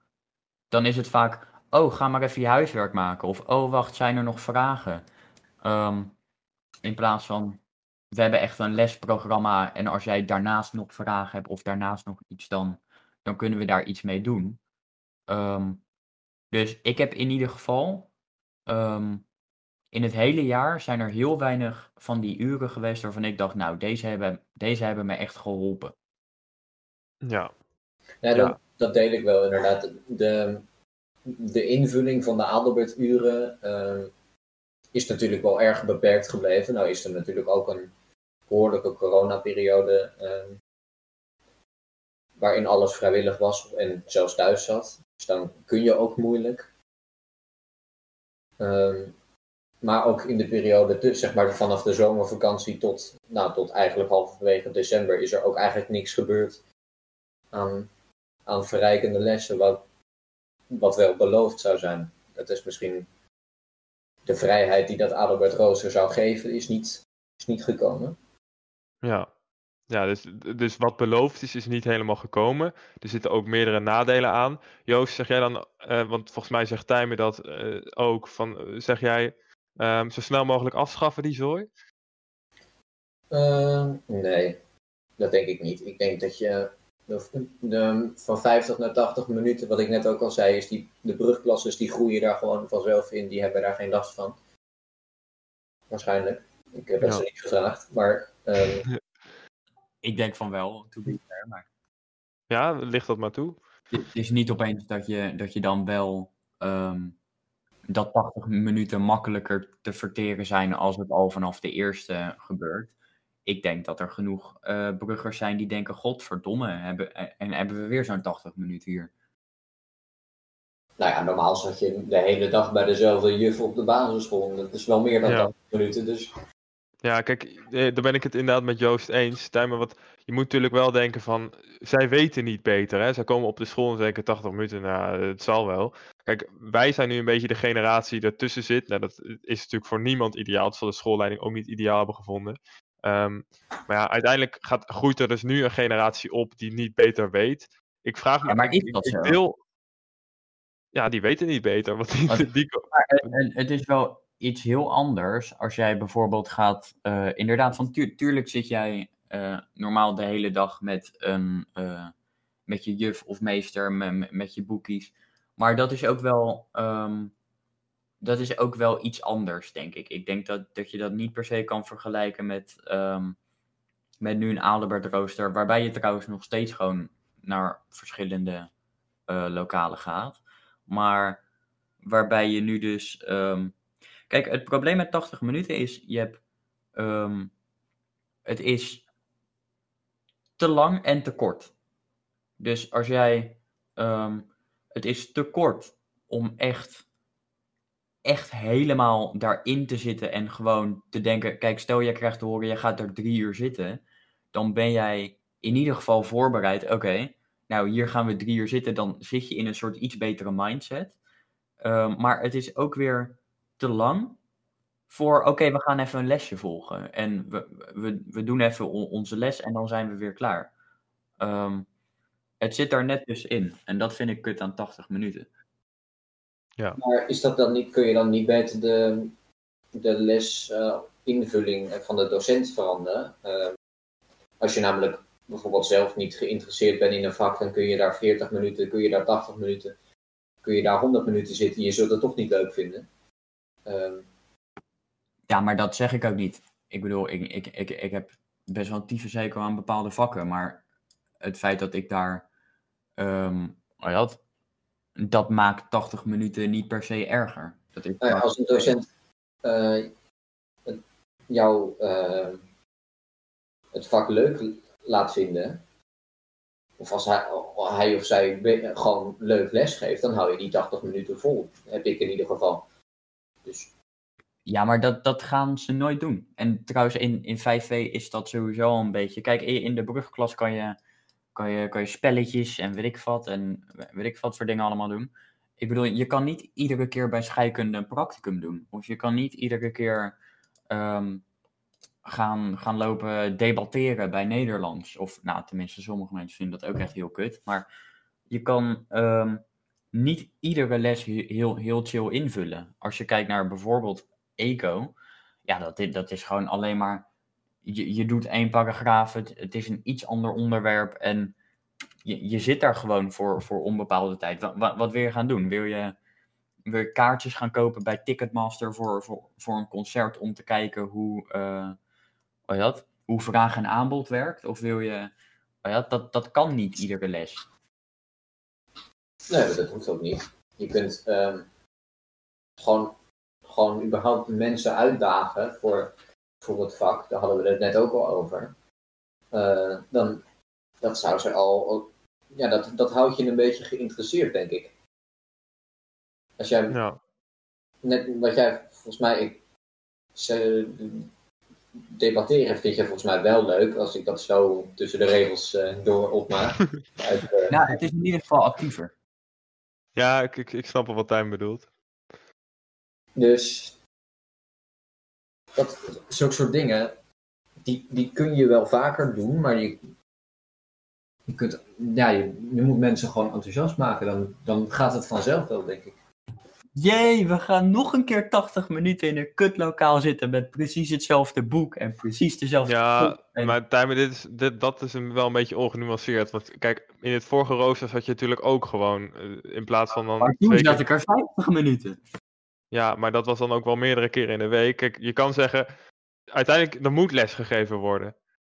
[0.69, 3.27] dan is het vaak, oh, ga maar even je huiswerk maken.
[3.27, 5.03] Of, oh, wacht, zijn er nog vragen?
[5.61, 6.03] Ehm,
[6.81, 7.59] in plaats van,
[8.07, 12.21] we hebben echt een lesprogramma en als jij daarnaast nog vragen hebt of daarnaast nog
[12.27, 12.79] iets, dan,
[13.21, 14.59] dan kunnen we daar iets mee doen.
[15.23, 15.73] Ehm,
[16.49, 18.11] dus ik heb in ieder geval,
[18.63, 19.17] ehm,
[19.89, 23.55] in het hele jaar zijn er heel weinig van die uren geweest waarvan ik dacht,
[23.55, 25.95] nou, deze hebben, deze hebben me echt geholpen.
[27.17, 27.51] ja,
[28.21, 28.59] Ja, dat, Ja.
[28.75, 29.91] dat deel ik wel inderdaad.
[30.07, 30.61] De,
[31.25, 34.03] de invulling van de Adelbert-uren eh,
[34.91, 36.73] is natuurlijk wel erg beperkt gebleven.
[36.73, 37.91] Nou is er natuurlijk ook een
[38.47, 40.57] behoorlijke coronaperiode eh,
[42.33, 44.99] waarin alles vrijwillig was en zelfs thuis zat.
[45.15, 46.73] Dus dan kun je ook moeilijk.
[48.57, 49.09] Ehm,
[49.79, 54.71] maar ook in de periode, zeg maar vanaf de zomervakantie tot, nou, tot eigenlijk halverwege
[54.71, 56.63] december, is er ook eigenlijk niks gebeurd
[57.49, 57.89] aan,
[58.43, 59.85] aan verrijkende lessen, wat,
[60.67, 62.13] wat wel beloofd zou zijn.
[62.33, 63.07] Dat is misschien
[64.23, 67.01] de vrijheid die dat Adelbert Rooster zou geven, is niet,
[67.37, 68.17] is niet gekomen.
[68.99, 69.33] ja.
[69.87, 72.73] Ja, dus, dus wat beloofd is, is niet helemaal gekomen.
[72.97, 74.59] Er zitten ook meerdere nadelen aan.
[74.83, 78.79] Joost, zeg jij dan, eh, want volgens mij zegt Tijmen dat eh, ook, van, eh,
[78.79, 79.35] zeg jij
[79.75, 81.69] ehm, zo snel mogelijk afschaffen die zooi?
[83.27, 84.59] Ehm, nee,
[85.15, 85.85] dat denk ik niet.
[85.85, 86.69] Ik denk dat je
[87.05, 90.89] de, de- van 50 naar 80 minuten, wat ik net ook al zei, is die,
[91.01, 93.27] de brugklasses die groeien daar gewoon vanzelf in.
[93.27, 94.35] Die hebben daar geen last van.
[95.87, 96.41] Waarschijnlijk.
[96.71, 97.17] Ik heb het Ja.
[97.17, 97.91] ze niet gevraagd.
[97.93, 98.95] Maar ehm,
[99.99, 101.67] Ik denk van wel, to be fair, maar
[102.45, 103.55] Ja, ligt dat maar toe?
[103.89, 107.07] het is niet opeens dat je, dat je dan wel ehm,
[107.87, 112.89] dat 80 minuten makkelijker te verteren zijn als het al vanaf de eerste gebeurt.
[113.45, 117.87] Ik denk dat er genoeg eh bruggers zijn die denken, godverdomme, hebben, en hebben we
[117.87, 119.11] weer zo'n 80 minuten hier.
[120.95, 124.55] nou ja, normaal zat je de hele dag bij dezelfde juf op de basisschool.
[124.55, 125.37] Dat is wel meer dan Ja.
[125.37, 126.05] 80 minuten.
[126.05, 126.33] Dus
[126.97, 129.49] Ja, kijk, eh, daar ben ik het inderdaad met Joost eens.
[129.49, 133.01] Tijmen, wat, je moet natuurlijk wel denken van, zij weten niet beter.
[133.01, 133.13] Hè?
[133.13, 135.93] Zij komen op de school en denken 80 minuten, nou, het zal wel.
[136.23, 138.87] Kijk, wij zijn nu een beetje de generatie die ertussen zit.
[138.87, 140.63] Nou, dat is natuurlijk voor niemand ideaal.
[140.63, 142.59] Dat zal de schoolleiding ook niet ideaal hebben gevonden.
[143.05, 143.41] Ehm,
[143.87, 147.67] maar ja, uiteindelijk gaat, groeit er dus nu een generatie op die niet beter weet.
[148.01, 149.21] Ik vraag me, Ja, maar is ik, dat ik zo?
[149.21, 149.65] deel...
[150.89, 151.95] Ja, die weten niet beter.
[151.95, 157.29] Want die, Maar het, het- is wel iets heel anders als jij bijvoorbeeld gaat, eh,
[157.33, 162.07] inderdaad, van tuur- tuurlijk zit jij eh, normaal de hele dag met, een, eh,
[162.63, 165.13] met je juf of meester, me- me- met, je boekies.
[165.53, 167.25] Maar dat is ook wel, ehm,
[168.17, 170.07] dat is ook wel iets anders, denk ik.
[170.07, 173.31] Ik denk dat, dat je dat niet per se kan vergelijken met, ehm,
[174.17, 177.09] met nu een Adelbert rooster, waarbij je trouwens nog steeds gewoon
[177.41, 178.69] naar verschillende
[179.25, 180.41] eh, lokalen gaat.
[180.83, 181.43] Maar
[181.99, 183.17] waarbij je nu dus.
[183.17, 183.69] ehm,
[184.27, 186.41] kijk, het probleem met 80 minuten is: je hebt.
[186.91, 187.45] ehm,
[188.41, 189.05] het is
[190.55, 191.75] te lang en te kort.
[192.55, 193.57] Dus als jij.
[194.87, 197.09] het is te kort om echt.
[198.25, 202.67] Echt helemaal daarin te zitten en gewoon te denken: kijk, stel jij krijgt te horen,
[202.67, 204.01] je gaat er drie uur zitten.
[204.51, 206.89] Dan ben jij in ieder geval voorbereid.
[206.91, 207.33] Oké,
[207.67, 208.93] nou hier gaan we drie uur zitten.
[208.93, 211.17] Dan zit je in een soort iets betere mindset.
[211.77, 213.39] Ehm, maar het is ook weer
[213.75, 214.37] te lang
[215.07, 217.13] voor, oké, we gaan even een lesje volgen.
[217.13, 220.73] En we, we, we doen even on- onze les en dan zijn we weer klaar.
[221.37, 221.81] Ehm,
[222.57, 223.73] het zit daar net dus in.
[223.85, 225.47] En dat vind ik kut aan 80 minuten.
[226.75, 229.27] Maar is dat dan niet, kun je dan niet beter de,
[229.89, 233.35] de lesinvulling van de docent veranderen.
[233.45, 233.67] Uh,
[234.57, 238.15] als je namelijk bijvoorbeeld zelf niet geïnteresseerd bent in een vak, dan kun je daar
[238.15, 239.97] 40 minuten, kun je daar 80 minuten,
[240.61, 241.81] kun je daar 100 minuten zitten.
[241.81, 243.09] Je zult het toch niet leuk vinden.
[243.83, 244.13] Ehm,
[245.45, 246.61] ja, maar dat zeg ik ook niet.
[246.87, 248.31] Ik bedoel, ik, ik, ik, ik heb
[248.63, 250.85] best wel een zeker aan bepaalde vakken, maar
[251.37, 252.49] het feit dat ik daar,
[253.13, 254.44] um, dat,
[255.19, 257.75] dat maakt 80 minuten niet per se erger.
[257.91, 259.13] Dat ik nou als een docent
[259.61, 260.05] uh,
[261.45, 262.47] jou uh,
[263.91, 264.63] het vak leuk
[265.01, 265.85] laat vinden,
[266.95, 267.45] of als hij,
[267.75, 268.59] hij of zij
[268.93, 271.69] gewoon leuk les geeft, dan hou je die 80 minuten vol.
[271.85, 272.85] heb ik in ieder geval.
[273.61, 273.93] Dus
[274.61, 276.47] ja, maar dat, dat gaan ze nooit doen.
[276.55, 279.41] En trouwens, in, in 5V is dat sowieso al een beetje.
[279.41, 280.95] Kijk, in de brugklas kan je,
[281.55, 283.47] kan, je, kan je spelletjes en weet ik wat.
[283.47, 285.31] En weet ik wat voor dingen allemaal doen.
[285.75, 288.87] Ik bedoel, je kan niet iedere keer bij scheikunde een practicum doen.
[288.89, 290.37] Of je kan niet iedere keer
[290.87, 291.43] um,
[292.21, 295.17] gaan, gaan lopen debatteren bij Nederlands.
[295.17, 297.61] Of, nou, tenminste, sommige mensen vinden dat ook echt heel kut.
[297.63, 297.93] Maar
[298.47, 299.63] je kan um,
[300.09, 302.95] niet iedere les heel, heel chill invullen.
[302.97, 305.13] Als je kijkt naar bijvoorbeeld eco.
[305.61, 307.33] Ja, dat, dat is gewoon alleen maar.
[307.85, 311.13] Je, je doet één paragraaf, het, is een iets ander onderwerp.
[311.13, 311.55] En
[312.23, 314.61] je, je zit daar gewoon voor, voor onbepaalde tijd.
[314.61, 315.69] Wat, wat, wat wil je gaan doen?
[315.69, 316.15] Wil je,
[316.83, 321.03] wil je kaartjes gaan kopen bij Ticketmaster voor, voor, voor een concert om te kijken
[321.03, 321.91] hoe, uh,
[322.65, 324.65] hoe, dat, hoe vraag en aanbod werkt?
[324.65, 325.31] Of wil je.
[325.81, 327.69] Ja, dat, dat kan niet iedere les.
[329.49, 330.53] Nee, dat hoeft ook niet.
[330.75, 331.65] Je kunt um,
[332.81, 333.15] gewoon
[333.75, 336.13] gewoon überhaupt mensen uitdagen voor,
[336.65, 338.75] voor het vak, daar hadden we het net ook al over,
[339.51, 340.43] uh, dan
[340.99, 342.11] dat zou ze al,
[342.47, 344.91] ja, dat, dat houdt je een beetje geïnteresseerd, denk ik.
[346.55, 347.21] Als jij, ja.
[347.99, 349.61] net wat jij, volgens mij, ik,
[350.33, 350.87] ze,
[351.91, 356.03] debatteren vind je volgens mij wel leuk, als ik dat zo tussen de regels uh,
[356.03, 356.77] door opmaak.
[357.29, 357.69] Uit, uh...
[357.69, 359.15] Nou, het is in ieder geval actiever.
[360.11, 361.87] Ja, ik, ik, ik snap wel wat Tijn bedoelt.
[363.33, 363.97] Dus
[365.75, 367.11] dat, zulke soort dingen,
[367.83, 369.97] die, die kun je wel vaker doen, maar je,
[371.43, 371.79] je, kunt,
[372.13, 374.27] ja, je, je moet mensen gewoon enthousiast maken.
[374.27, 376.13] Dan, dan gaat het vanzelf wel, denk ik.
[376.91, 381.63] Jee, we gaan nog een keer 80 minuten in een kutlokaal zitten met precies hetzelfde
[381.63, 385.53] boek en precies dezelfde Ja, maar Tijmen, dit is, dit, dat is een, wel een
[385.53, 386.51] beetje ongenuanceerd.
[386.51, 390.25] Want kijk, in het vorige rooster had je natuurlijk ook gewoon, eh, in plaats van
[390.25, 390.39] dan...
[390.39, 392.19] Maar toen zat ik er 50 minuten.
[392.95, 394.97] Ja, maar dat was dan ook wel meerdere keren in de week.
[394.97, 395.85] Kijk, je kan zeggen,
[396.45, 398.35] uiteindelijk, er moet les gegeven worden.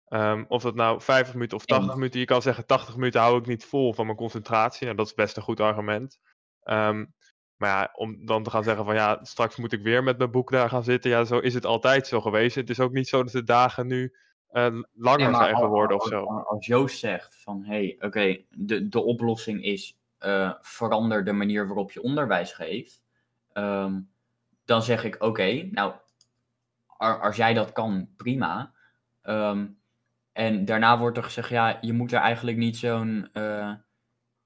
[0.08, 2.20] Um, of dat nou 50 minuten of 80 minuten.
[2.20, 4.84] Je kan zeggen, 80 minuten hou ik niet vol van mijn concentratie.
[4.84, 6.18] Nou, dat is best een goed argument.
[6.64, 7.14] Um,
[7.56, 10.30] maar ja, om dan te gaan zeggen van ja, straks moet ik weer met mijn
[10.30, 11.10] boek daar gaan zitten.
[11.10, 12.54] Ja, zo is het altijd zo geweest.
[12.54, 14.14] Het is ook niet zo dat de dagen nu
[14.52, 16.24] uh, langer zijn geworden of zo.
[16.24, 21.66] Als Joost zegt van hé, hey, oké, de, de oplossing is uh, verander de manier
[21.66, 23.02] waarop je onderwijs geeft.
[23.58, 24.00] Ehm,
[24.64, 25.94] dan zeg ik: Oké, nou,
[26.96, 28.72] als jij dat kan, prima.
[29.22, 29.66] Ehm,
[30.32, 33.28] en daarna wordt er gezegd: Ja, je moet er eigenlijk niet zo'n.
[33.32, 33.72] Uh,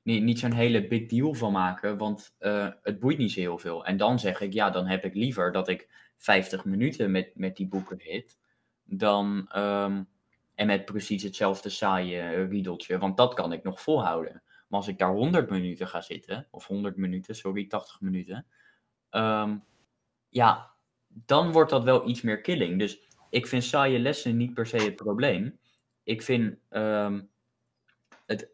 [0.02, 3.58] niet, niet zo'n hele big deal van maken, want uh, het boeit niet zo heel
[3.58, 3.84] veel.
[3.84, 7.56] En dan zeg ik, ja, dan heb ik liever dat ik 50 minuten met, met
[7.56, 8.38] die boeken hit,
[8.84, 10.08] dan, um,
[10.54, 14.42] en met precies hetzelfde saaie riedeltje, want dat kan ik nog volhouden.
[14.68, 18.46] Maar als ik daar 100 minuten ga zitten, of 100 minuten, sorry, 80 minuten,
[19.12, 19.64] um,
[20.28, 20.70] ja,
[21.08, 22.78] dan wordt dat wel iets meer killing.
[22.78, 25.58] Dus ik vind saaie lessen niet per se het probleem.
[26.02, 27.30] Ik vind, um,
[28.26, 28.50] het,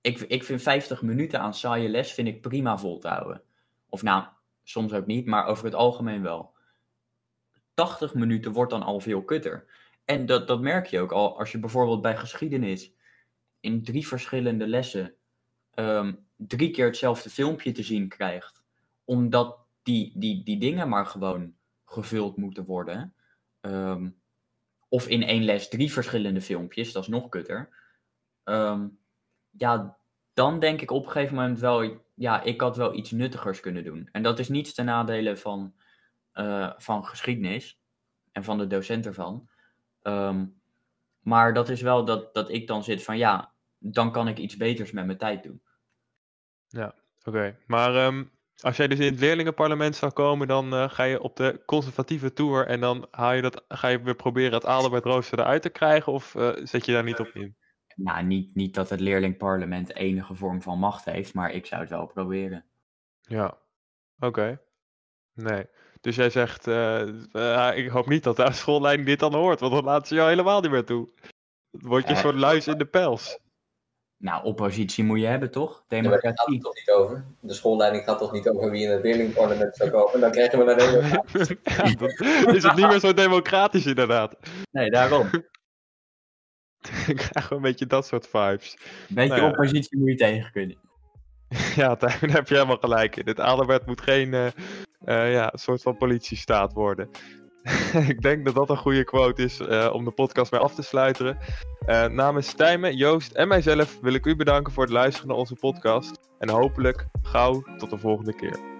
[0.00, 3.42] ik, ik vind 50 minuten aan saaie les vind ik prima vol te houden.
[3.88, 4.24] Of nou,
[4.62, 6.54] soms ook niet, maar over het algemeen wel.
[7.74, 9.66] 80 minuten wordt dan al veel kutter.
[10.04, 12.92] En dat, dat merk je ook al als je bijvoorbeeld bij geschiedenis
[13.60, 15.14] in drie verschillende lessen
[15.74, 18.62] um, drie keer hetzelfde filmpje te zien krijgt.
[19.04, 19.58] Omdat
[19.90, 23.14] die, die, die dingen maar gewoon gevuld moeten worden.
[23.60, 24.20] Um,
[24.88, 27.68] of in één les drie verschillende filmpjes, dat is nog kutter.
[28.44, 28.98] Um,
[29.50, 29.96] ja,
[30.34, 33.84] dan denk ik op een gegeven moment wel, ja, ik had wel iets nuttigers kunnen
[33.84, 34.08] doen.
[34.12, 35.74] En dat is niets ten nadele van,
[36.34, 37.80] uh, van geschiedenis
[38.32, 39.48] en van de docent ervan.
[40.02, 40.60] Um,
[41.20, 44.56] maar dat is wel dat, dat ik dan zit van, ja, dan kan ik iets
[44.56, 45.62] beters met mijn tijd doen.
[46.68, 47.56] Ja, oké.
[47.66, 48.12] Maar
[48.62, 52.32] als jij dus in het leerlingenparlement zou komen, dan uh, ga je op de conservatieve
[52.32, 55.70] tour en dan haal je dat, ga je weer proberen het Adelbert Rooster eruit te
[55.70, 57.56] krijgen of uh, zet je daar niet op in?
[57.96, 61.90] Nou, niet, niet dat het leerlingparlement enige vorm van macht heeft, maar ik zou het
[61.90, 62.64] wel proberen.
[63.20, 63.46] Ja,
[64.16, 64.26] oké.
[64.26, 64.58] Okay.
[65.32, 65.66] Nee.
[66.00, 67.08] Dus jij zegt, eh,
[67.68, 70.28] eh, ik hoop niet dat de schoolleiding dit dan hoort, want dan laten ze jou
[70.28, 71.08] helemaal niet meer toe.
[71.70, 73.38] Word je een soort luis in de pels.
[74.20, 75.84] Nou, oppositie moet je hebben, toch?
[75.88, 76.60] Ja, maar daar gaat het Democratie.
[76.60, 77.24] toch niet over?
[77.40, 80.20] De schoolleiding gaat toch niet over wie in het leerlingornament zou komen?
[80.20, 81.00] Dan krijgen we een hele...
[81.62, 84.36] ja, dan is het niet meer zo democratisch inderdaad.
[84.70, 85.30] Nee, daarom.
[87.06, 88.76] Ik krijg wel een beetje dat soort vibes.
[89.08, 89.48] Een beetje Nou ja.
[89.48, 90.76] oppositie moet je tegen kunnen.
[91.76, 93.24] Ja, daar heb je helemaal gelijk in.
[93.24, 94.46] Dit Adelbert moet geen eh,
[95.04, 97.10] eh, ja, soort van politiestaat worden.
[98.12, 100.82] ik denk dat dat een goede quote is eh, om de podcast mee af te
[100.82, 101.38] sluiten.
[101.86, 105.54] Eh, namens Tijmen, Joost en mijzelf wil ik u bedanken voor het luisteren naar onze
[105.54, 106.28] podcast.
[106.38, 108.79] En hopelijk gauw tot de volgende keer.